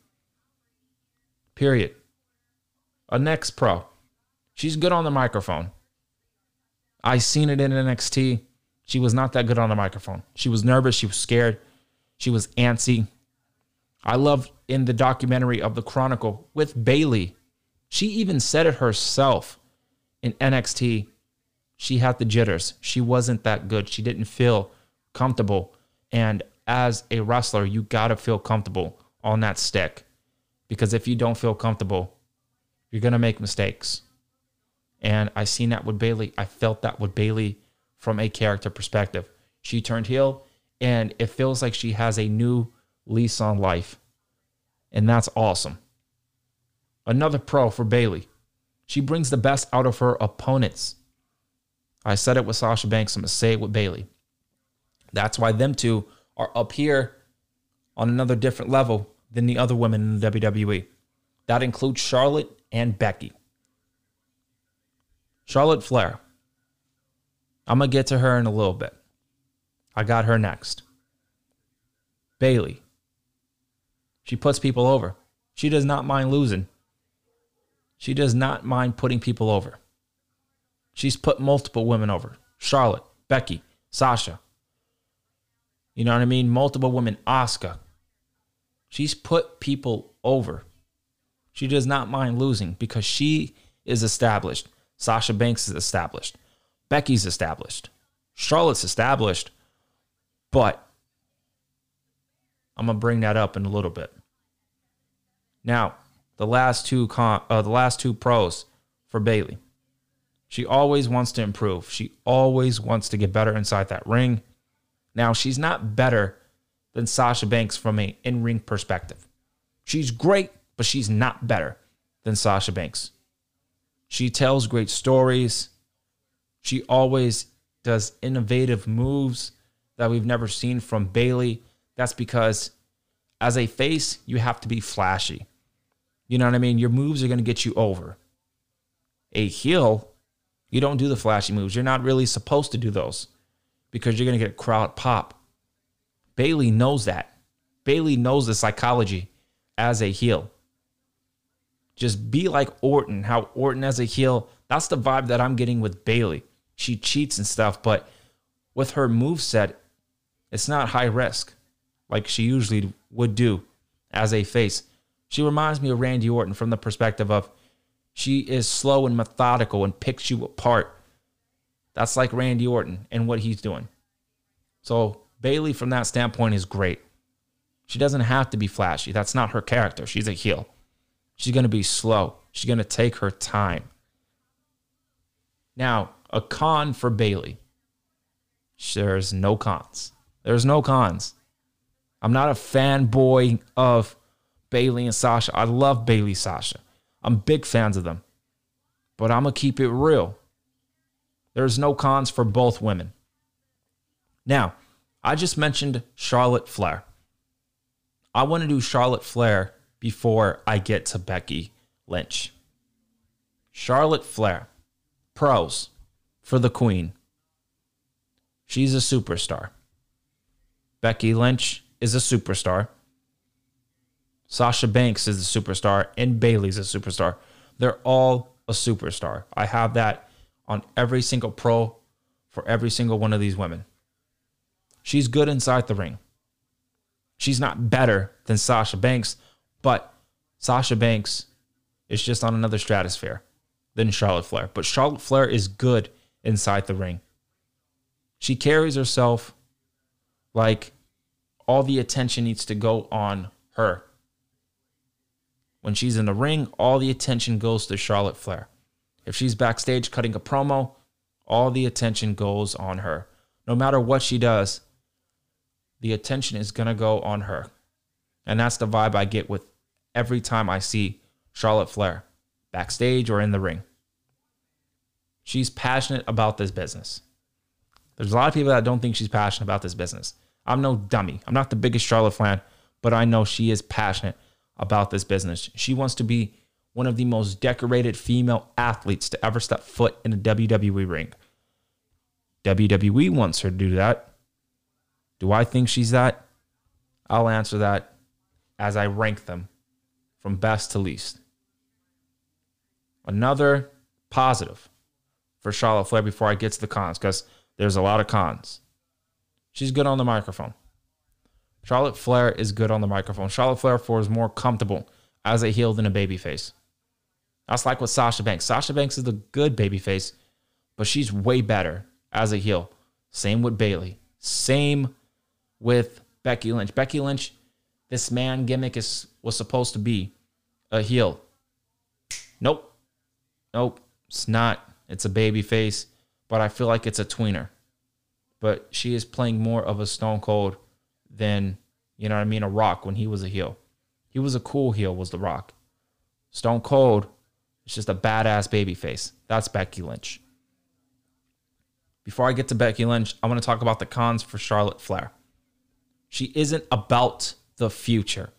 Period. 1.54 1.94
A 3.08 3.18
next 3.18 3.52
pro. 3.52 3.84
She's 4.54 4.76
good 4.76 4.92
on 4.92 5.04
the 5.04 5.10
microphone. 5.10 5.70
I 7.04 7.18
seen 7.18 7.50
it 7.50 7.60
in 7.60 7.72
NXT. 7.72 8.40
She 8.84 8.98
was 8.98 9.14
not 9.14 9.32
that 9.32 9.46
good 9.46 9.58
on 9.58 9.68
the 9.68 9.76
microphone. 9.76 10.22
She 10.34 10.48
was 10.48 10.64
nervous. 10.64 10.94
She 10.94 11.06
was 11.06 11.16
scared. 11.16 11.58
She 12.18 12.30
was 12.30 12.48
antsy. 12.48 13.08
I 14.04 14.16
loved 14.16 14.50
in 14.68 14.84
the 14.84 14.92
documentary 14.92 15.62
of 15.62 15.74
the 15.74 15.82
Chronicle 15.82 16.48
with 16.54 16.84
Bayley. 16.84 17.36
She 17.88 18.06
even 18.06 18.40
said 18.40 18.66
it 18.66 18.76
herself 18.76 19.58
in 20.22 20.32
NXT. 20.34 21.08
She 21.76 21.98
had 21.98 22.18
the 22.18 22.24
jitters. 22.24 22.74
She 22.80 23.00
wasn't 23.00 23.44
that 23.44 23.68
good. 23.68 23.88
She 23.88 24.02
didn't 24.02 24.24
feel 24.24 24.70
comfortable. 25.12 25.74
And 26.10 26.42
as 26.66 27.04
a 27.10 27.20
wrestler, 27.20 27.64
you 27.64 27.82
got 27.82 28.08
to 28.08 28.16
feel 28.16 28.38
comfortable 28.38 28.98
on 29.22 29.40
that 29.40 29.58
stick. 29.58 30.04
Because 30.72 30.94
if 30.94 31.06
you 31.06 31.14
don't 31.14 31.36
feel 31.36 31.54
comfortable, 31.54 32.16
you're 32.90 33.02
going 33.02 33.12
to 33.12 33.18
make 33.18 33.40
mistakes. 33.40 34.00
And 35.02 35.30
I 35.36 35.44
seen 35.44 35.68
that 35.68 35.84
with 35.84 35.98
Bayley. 35.98 36.32
I 36.38 36.46
felt 36.46 36.80
that 36.80 36.98
with 36.98 37.14
Bayley 37.14 37.58
from 37.98 38.18
a 38.18 38.30
character 38.30 38.70
perspective. 38.70 39.28
She 39.60 39.82
turned 39.82 40.06
heel 40.06 40.46
and 40.80 41.14
it 41.18 41.26
feels 41.26 41.60
like 41.60 41.74
she 41.74 41.92
has 41.92 42.18
a 42.18 42.26
new 42.26 42.72
lease 43.04 43.38
on 43.38 43.58
life. 43.58 44.00
And 44.90 45.06
that's 45.06 45.28
awesome. 45.36 45.76
Another 47.04 47.38
pro 47.38 47.68
for 47.68 47.84
Bayley. 47.84 48.26
She 48.86 49.02
brings 49.02 49.28
the 49.28 49.36
best 49.36 49.68
out 49.74 49.84
of 49.84 49.98
her 49.98 50.16
opponents. 50.22 50.94
I 52.02 52.14
said 52.14 52.38
it 52.38 52.46
with 52.46 52.56
Sasha 52.56 52.86
Banks. 52.86 53.14
I'm 53.14 53.20
going 53.20 53.28
to 53.28 53.34
say 53.34 53.52
it 53.52 53.60
with 53.60 53.74
Bayley. 53.74 54.06
That's 55.12 55.38
why 55.38 55.52
them 55.52 55.74
two 55.74 56.06
are 56.34 56.50
up 56.54 56.72
here 56.72 57.18
on 57.94 58.08
another 58.08 58.36
different 58.36 58.70
level 58.70 59.11
than 59.32 59.46
the 59.46 59.58
other 59.58 59.74
women 59.74 60.02
in 60.02 60.20
the 60.20 60.30
WWE. 60.30 60.86
That 61.46 61.62
includes 61.62 62.00
Charlotte 62.00 62.50
and 62.70 62.98
Becky. 62.98 63.32
Charlotte 65.44 65.82
Flair. 65.82 66.20
I'm 67.66 67.78
going 67.78 67.90
to 67.90 67.94
get 67.96 68.06
to 68.08 68.18
her 68.18 68.38
in 68.38 68.46
a 68.46 68.50
little 68.50 68.74
bit. 68.74 68.94
I 69.94 70.04
got 70.04 70.24
her 70.24 70.38
next. 70.38 70.82
Bayley. 72.38 72.82
She 74.24 74.36
puts 74.36 74.58
people 74.58 74.86
over. 74.86 75.16
She 75.54 75.68
does 75.68 75.84
not 75.84 76.04
mind 76.04 76.30
losing. 76.30 76.68
She 77.98 78.14
does 78.14 78.34
not 78.34 78.64
mind 78.64 78.96
putting 78.96 79.20
people 79.20 79.50
over. 79.50 79.78
She's 80.92 81.16
put 81.16 81.40
multiple 81.40 81.86
women 81.86 82.10
over 82.10 82.36
Charlotte, 82.58 83.04
Becky, 83.28 83.62
Sasha. 83.90 84.40
You 85.94 86.04
know 86.04 86.12
what 86.12 86.22
I 86.22 86.26
mean? 86.26 86.48
Multiple 86.48 86.92
women, 86.92 87.16
Asuka. 87.26 87.78
She's 88.92 89.14
put 89.14 89.58
people 89.58 90.12
over. 90.22 90.66
She 91.50 91.66
does 91.66 91.86
not 91.86 92.10
mind 92.10 92.38
losing 92.38 92.74
because 92.74 93.06
she 93.06 93.54
is 93.86 94.02
established. 94.02 94.68
Sasha 94.98 95.32
Banks 95.32 95.66
is 95.66 95.74
established. 95.74 96.36
Becky's 96.90 97.24
established. 97.24 97.88
Charlotte's 98.34 98.84
established. 98.84 99.50
But 100.50 100.86
I'm 102.76 102.84
gonna 102.84 102.98
bring 102.98 103.20
that 103.20 103.34
up 103.34 103.56
in 103.56 103.64
a 103.64 103.70
little 103.70 103.90
bit. 103.90 104.12
Now, 105.64 105.94
the 106.36 106.46
last 106.46 106.84
two 106.84 107.08
con- 107.08 107.40
uh, 107.48 107.62
the 107.62 107.70
last 107.70 107.98
two 107.98 108.12
pros 108.12 108.66
for 109.08 109.20
Bayley. 109.20 109.56
She 110.48 110.66
always 110.66 111.08
wants 111.08 111.32
to 111.32 111.42
improve. 111.42 111.90
She 111.90 112.12
always 112.26 112.78
wants 112.78 113.08
to 113.08 113.16
get 113.16 113.32
better 113.32 113.56
inside 113.56 113.88
that 113.88 114.06
ring. 114.06 114.42
Now, 115.14 115.32
she's 115.32 115.58
not 115.58 115.96
better 115.96 116.36
than 116.94 117.06
Sasha 117.06 117.46
Banks 117.46 117.76
from 117.76 117.98
a 117.98 118.16
in-ring 118.24 118.60
perspective. 118.60 119.28
She's 119.84 120.10
great, 120.10 120.50
but 120.76 120.86
she's 120.86 121.10
not 121.10 121.46
better 121.46 121.76
than 122.24 122.36
Sasha 122.36 122.72
Banks. 122.72 123.10
She 124.08 124.30
tells 124.30 124.66
great 124.66 124.90
stories. 124.90 125.70
She 126.60 126.82
always 126.84 127.46
does 127.82 128.12
innovative 128.22 128.86
moves 128.86 129.52
that 129.96 130.10
we've 130.10 130.26
never 130.26 130.48
seen 130.48 130.80
from 130.80 131.06
Bayley. 131.06 131.62
That's 131.96 132.12
because 132.12 132.70
as 133.40 133.56
a 133.56 133.66
face, 133.66 134.18
you 134.26 134.38
have 134.38 134.60
to 134.60 134.68
be 134.68 134.80
flashy. 134.80 135.46
You 136.28 136.38
know 136.38 136.44
what 136.44 136.54
I 136.54 136.58
mean? 136.58 136.78
Your 136.78 136.90
moves 136.90 137.22
are 137.22 137.26
going 137.28 137.38
to 137.38 137.44
get 137.44 137.64
you 137.64 137.74
over. 137.74 138.16
A 139.32 139.48
heel, 139.48 140.08
you 140.70 140.80
don't 140.80 140.96
do 140.96 141.08
the 141.08 141.16
flashy 141.16 141.52
moves. 141.52 141.74
You're 141.74 141.82
not 141.82 142.02
really 142.02 142.26
supposed 142.26 142.72
to 142.72 142.78
do 142.78 142.90
those 142.90 143.28
because 143.90 144.18
you're 144.18 144.26
going 144.26 144.38
to 144.38 144.44
get 144.44 144.52
a 144.52 144.56
crowd 144.56 144.94
pop. 144.94 145.41
Bayley 146.36 146.70
knows 146.70 147.04
that. 147.06 147.36
Bayley 147.84 148.16
knows 148.16 148.46
the 148.46 148.54
psychology 148.54 149.30
as 149.76 150.02
a 150.02 150.10
heel. 150.10 150.50
Just 151.96 152.30
be 152.30 152.48
like 152.48 152.70
Orton, 152.80 153.24
how 153.24 153.50
Orton 153.54 153.84
as 153.84 154.00
a 154.00 154.04
heel, 154.04 154.48
that's 154.68 154.88
the 154.88 154.96
vibe 154.96 155.26
that 155.26 155.40
I'm 155.40 155.56
getting 155.56 155.80
with 155.80 156.04
Bayley. 156.04 156.44
She 156.76 156.96
cheats 156.96 157.38
and 157.38 157.46
stuff, 157.46 157.82
but 157.82 158.08
with 158.74 158.92
her 158.92 159.08
move 159.08 159.40
set, 159.40 159.78
it's 160.50 160.68
not 160.68 160.90
high 160.90 161.04
risk 161.04 161.54
like 162.08 162.26
she 162.26 162.44
usually 162.44 162.92
would 163.10 163.34
do 163.34 163.62
as 164.10 164.32
a 164.32 164.44
face. 164.44 164.84
She 165.28 165.42
reminds 165.42 165.80
me 165.80 165.90
of 165.90 166.00
Randy 166.00 166.28
Orton 166.28 166.54
from 166.54 166.70
the 166.70 166.76
perspective 166.76 167.30
of 167.30 167.50
she 168.12 168.40
is 168.40 168.68
slow 168.68 169.06
and 169.06 169.16
methodical 169.16 169.84
and 169.84 169.98
picks 169.98 170.30
you 170.30 170.44
apart. 170.44 170.94
That's 171.94 172.16
like 172.16 172.32
Randy 172.32 172.66
Orton 172.66 173.06
and 173.10 173.26
what 173.26 173.40
he's 173.40 173.60
doing. 173.62 173.88
So 174.82 175.21
Bayley, 175.42 175.72
from 175.72 175.90
that 175.90 176.06
standpoint, 176.06 176.54
is 176.54 176.64
great. 176.64 177.00
She 177.86 177.98
doesn't 177.98 178.22
have 178.22 178.48
to 178.50 178.56
be 178.56 178.68
flashy. 178.68 179.12
That's 179.12 179.34
not 179.34 179.50
her 179.50 179.60
character. 179.60 180.06
She's 180.06 180.28
a 180.28 180.32
heel. 180.32 180.66
She's 181.36 181.52
going 181.52 181.64
to 181.64 181.68
be 181.68 181.82
slow. 181.82 182.36
She's 182.52 182.66
going 182.66 182.78
to 182.78 182.84
take 182.84 183.16
her 183.16 183.30
time. 183.30 183.90
Now, 185.76 186.10
a 186.30 186.40
con 186.40 186.92
for 186.92 187.10
Bayley. 187.10 187.58
There's 188.94 189.32
no 189.32 189.56
cons. 189.56 190.12
There's 190.42 190.64
no 190.64 190.80
cons. 190.80 191.34
I'm 192.20 192.32
not 192.32 192.48
a 192.48 192.54
fanboy 192.54 193.60
of 193.76 194.16
Bayley 194.70 195.06
and 195.06 195.14
Sasha. 195.14 195.54
I 195.54 195.64
love 195.64 196.06
Bayley 196.06 196.34
Sasha. 196.34 196.78
I'm 197.22 197.36
big 197.36 197.66
fans 197.66 197.96
of 197.96 198.04
them. 198.04 198.22
But 199.16 199.30
I'm 199.30 199.42
going 199.42 199.54
to 199.54 199.60
keep 199.60 199.80
it 199.80 199.88
real. 199.88 200.36
There's 201.54 201.78
no 201.78 201.94
cons 201.94 202.30
for 202.30 202.44
both 202.44 202.80
women. 202.80 203.12
Now, 204.46 204.74
I 205.24 205.34
just 205.36 205.56
mentioned 205.56 206.02
Charlotte 206.14 206.68
Flair. 206.68 207.04
I 208.34 208.42
want 208.42 208.62
to 208.62 208.68
do 208.68 208.80
Charlotte 208.80 209.24
Flair 209.24 209.74
before 210.00 210.60
I 210.66 210.78
get 210.78 211.06
to 211.06 211.18
Becky 211.18 211.72
Lynch. 212.06 212.52
Charlotte 213.70 214.24
Flair, 214.24 214.68
pros 215.34 215.90
for 216.42 216.58
the 216.58 216.70
Queen. 216.70 217.12
She's 218.66 218.94
a 218.94 218.98
superstar. 218.98 219.70
Becky 221.00 221.34
Lynch 221.34 221.84
is 222.00 222.14
a 222.14 222.18
superstar. 222.18 222.88
Sasha 224.46 224.88
Banks 224.88 225.28
is 225.28 225.40
a 225.40 225.60
superstar, 225.60 226.08
and 226.18 226.40
Bayley's 226.40 226.78
a 226.78 226.82
superstar. 226.82 227.36
They're 227.78 227.98
all 228.04 228.56
a 228.68 228.72
superstar. 228.72 229.44
I 229.54 229.66
have 229.66 229.94
that 229.94 230.28
on 230.66 230.82
every 230.96 231.22
single 231.22 231.50
pro 231.50 231.96
for 232.50 232.66
every 232.68 232.90
single 232.90 233.18
one 233.18 233.32
of 233.32 233.40
these 233.40 233.56
women. 233.56 233.84
She's 235.02 235.28
good 235.28 235.48
inside 235.48 235.86
the 235.86 235.94
ring. 235.94 236.18
She's 237.36 237.60
not 237.60 237.90
better 237.90 238.32
than 238.44 238.56
Sasha 238.56 238.96
Banks, 238.96 239.36
but 239.82 240.14
Sasha 240.58 240.94
Banks 240.94 241.46
is 242.08 242.22
just 242.22 242.44
on 242.44 242.54
another 242.54 242.78
stratosphere 242.78 243.42
than 243.94 244.10
Charlotte 244.10 244.46
Flair. 244.46 244.70
But 244.72 244.84
Charlotte 244.84 245.20
Flair 245.20 245.46
is 245.46 245.66
good 245.68 246.08
inside 246.44 246.86
the 246.86 246.94
ring. 246.94 247.20
She 248.38 248.56
carries 248.56 248.94
herself 248.94 249.54
like 250.54 250.92
all 251.66 251.82
the 251.82 251.98
attention 251.98 252.44
needs 252.44 252.64
to 252.66 252.74
go 252.74 253.08
on 253.10 253.50
her. 253.76 254.04
When 255.80 255.94
she's 255.94 256.16
in 256.16 256.26
the 256.26 256.34
ring, 256.34 256.68
all 256.78 256.98
the 256.98 257.10
attention 257.10 257.58
goes 257.58 257.86
to 257.86 257.96
Charlotte 257.96 258.36
Flair. 258.36 258.68
If 259.26 259.34
she's 259.34 259.54
backstage 259.54 260.10
cutting 260.10 260.34
a 260.34 260.40
promo, 260.40 260.94
all 261.46 261.70
the 261.70 261.86
attention 261.86 262.34
goes 262.34 262.74
on 262.74 262.98
her. 262.98 263.28
No 263.66 263.74
matter 263.74 263.98
what 263.98 264.22
she 264.22 264.38
does, 264.38 264.80
the 266.02 266.12
attention 266.12 266.58
is 266.58 266.72
going 266.72 266.88
to 266.88 266.94
go 266.94 267.20
on 267.20 267.42
her. 267.42 267.68
And 268.44 268.60
that's 268.60 268.76
the 268.76 268.88
vibe 268.88 269.14
I 269.14 269.24
get 269.24 269.48
with 269.48 269.64
every 270.14 270.40
time 270.40 270.68
I 270.68 270.80
see 270.80 271.20
Charlotte 271.52 271.88
Flair, 271.88 272.24
backstage 272.72 273.30
or 273.30 273.40
in 273.40 273.52
the 273.52 273.60
ring. 273.60 273.82
She's 275.44 275.70
passionate 275.70 276.24
about 276.26 276.58
this 276.58 276.70
business. 276.70 277.22
There's 278.16 278.32
a 278.32 278.36
lot 278.36 278.48
of 278.48 278.54
people 278.54 278.70
that 278.70 278.84
don't 278.84 279.00
think 279.00 279.16
she's 279.16 279.28
passionate 279.28 279.66
about 279.66 279.82
this 279.82 279.94
business. 279.94 280.34
I'm 280.66 280.82
no 280.82 280.96
dummy. 280.96 281.40
I'm 281.46 281.54
not 281.54 281.70
the 281.70 281.76
biggest 281.76 282.04
Charlotte 282.04 282.34
fan, 282.34 282.60
but 283.00 283.14
I 283.14 283.24
know 283.24 283.44
she 283.44 283.70
is 283.70 283.80
passionate 283.80 284.36
about 284.76 285.10
this 285.10 285.24
business. 285.24 285.70
She 285.74 285.94
wants 285.94 286.14
to 286.16 286.24
be 286.24 286.54
one 286.92 287.06
of 287.06 287.16
the 287.16 287.24
most 287.24 287.60
decorated 287.60 288.16
female 288.16 288.70
athletes 288.76 289.28
to 289.30 289.44
ever 289.44 289.60
step 289.60 289.82
foot 289.82 290.16
in 290.24 290.32
a 290.32 290.36
WWE 290.36 291.08
ring. 291.08 291.32
WWE 292.64 293.30
wants 293.30 293.60
her 293.60 293.70
to 293.70 293.76
do 293.76 293.94
that. 293.96 294.31
Do 295.42 295.50
I 295.50 295.64
think 295.64 295.88
she's 295.88 296.12
that? 296.12 296.46
I'll 297.28 297.48
answer 297.48 297.78
that 297.78 298.14
as 298.78 298.96
I 298.96 299.06
rank 299.06 299.46
them 299.46 299.68
from 300.38 300.54
best 300.54 300.92
to 300.92 301.00
least. 301.00 301.40
Another 303.26 303.90
positive 304.30 304.88
for 305.58 305.72
Charlotte 305.72 306.04
Flair 306.04 306.22
before 306.22 306.46
I 306.46 306.54
get 306.54 306.70
to 306.74 306.80
the 306.80 306.86
cons, 306.86 307.18
because 307.18 307.42
there's 307.76 307.96
a 307.96 308.02
lot 308.02 308.20
of 308.20 308.28
cons. 308.28 308.82
She's 309.72 309.90
good 309.90 310.06
on 310.06 310.16
the 310.16 310.24
microphone. 310.24 310.74
Charlotte 311.82 312.16
Flair 312.16 312.52
is 312.52 312.70
good 312.70 312.92
on 312.92 313.00
the 313.00 313.08
microphone. 313.08 313.48
Charlotte 313.48 313.80
Flair 313.80 313.98
for 313.98 314.20
is 314.20 314.30
more 314.30 314.48
comfortable 314.48 315.08
as 315.44 315.64
a 315.64 315.70
heel 315.70 315.92
than 315.92 316.06
a 316.06 316.10
babyface. 316.12 316.70
That's 317.66 317.84
like 317.84 318.00
with 318.00 318.10
Sasha 318.10 318.44
Banks. 318.44 318.64
Sasha 318.64 318.94
Banks 318.94 319.18
is 319.18 319.26
a 319.26 319.32
good 319.32 319.76
babyface, 319.76 320.34
but 320.96 321.08
she's 321.08 321.32
way 321.32 321.62
better 321.62 322.06
as 322.30 322.52
a 322.52 322.58
heel. 322.58 322.92
Same 323.32 323.60
with 323.60 323.76
Bayley. 323.76 324.20
Same 324.38 325.16
with 325.82 326.22
Becky 326.42 326.72
Lynch. 326.72 326.94
Becky 326.94 327.20
Lynch, 327.20 327.52
this 328.08 328.30
man 328.30 328.64
gimmick 328.66 328.96
is 328.96 329.26
was 329.42 329.56
supposed 329.56 329.92
to 329.94 329.98
be 329.98 330.32
a 330.90 331.02
heel. 331.02 331.40
Nope. 332.60 332.94
Nope. 333.74 334.00
It's 334.28 334.48
not. 334.48 334.88
It's 335.08 335.24
a 335.24 335.30
baby 335.30 335.62
face, 335.62 336.06
but 336.48 336.60
I 336.60 336.68
feel 336.68 336.86
like 336.86 337.06
it's 337.06 337.18
a 337.18 337.24
tweener. 337.24 337.68
But 338.60 338.86
she 338.90 339.14
is 339.14 339.24
playing 339.24 339.60
more 339.60 339.82
of 339.82 339.98
a 339.98 340.06
stone 340.06 340.40
cold 340.40 340.76
than, 341.28 341.76
you 342.16 342.28
know 342.28 342.36
what 342.36 342.42
I 342.42 342.44
mean, 342.44 342.62
a 342.62 342.68
rock 342.68 343.04
when 343.04 343.16
he 343.16 343.26
was 343.26 343.42
a 343.42 343.48
heel. 343.48 343.76
He 344.28 344.38
was 344.38 344.54
a 344.54 344.60
cool 344.60 344.92
heel, 344.92 345.14
was 345.14 345.30
the 345.30 345.38
rock. 345.38 345.74
Stone 346.50 346.82
Cold 346.82 347.26
is 347.84 347.94
just 347.94 348.08
a 348.08 348.14
badass 348.14 348.70
baby 348.70 348.94
face. 348.94 349.32
That's 349.48 349.68
Becky 349.68 350.02
Lynch. 350.02 350.40
Before 352.24 352.48
I 352.48 352.52
get 352.52 352.68
to 352.68 352.74
Becky 352.74 353.04
Lynch, 353.04 353.34
I 353.42 353.46
want 353.48 353.60
to 353.60 353.66
talk 353.66 353.82
about 353.82 353.98
the 353.98 354.06
cons 354.06 354.42
for 354.42 354.56
Charlotte 354.56 355.00
Flair. 355.00 355.32
She 356.32 356.50
isn't 356.54 356.84
about 356.90 357.52
the 357.76 357.90
future. 357.90 358.54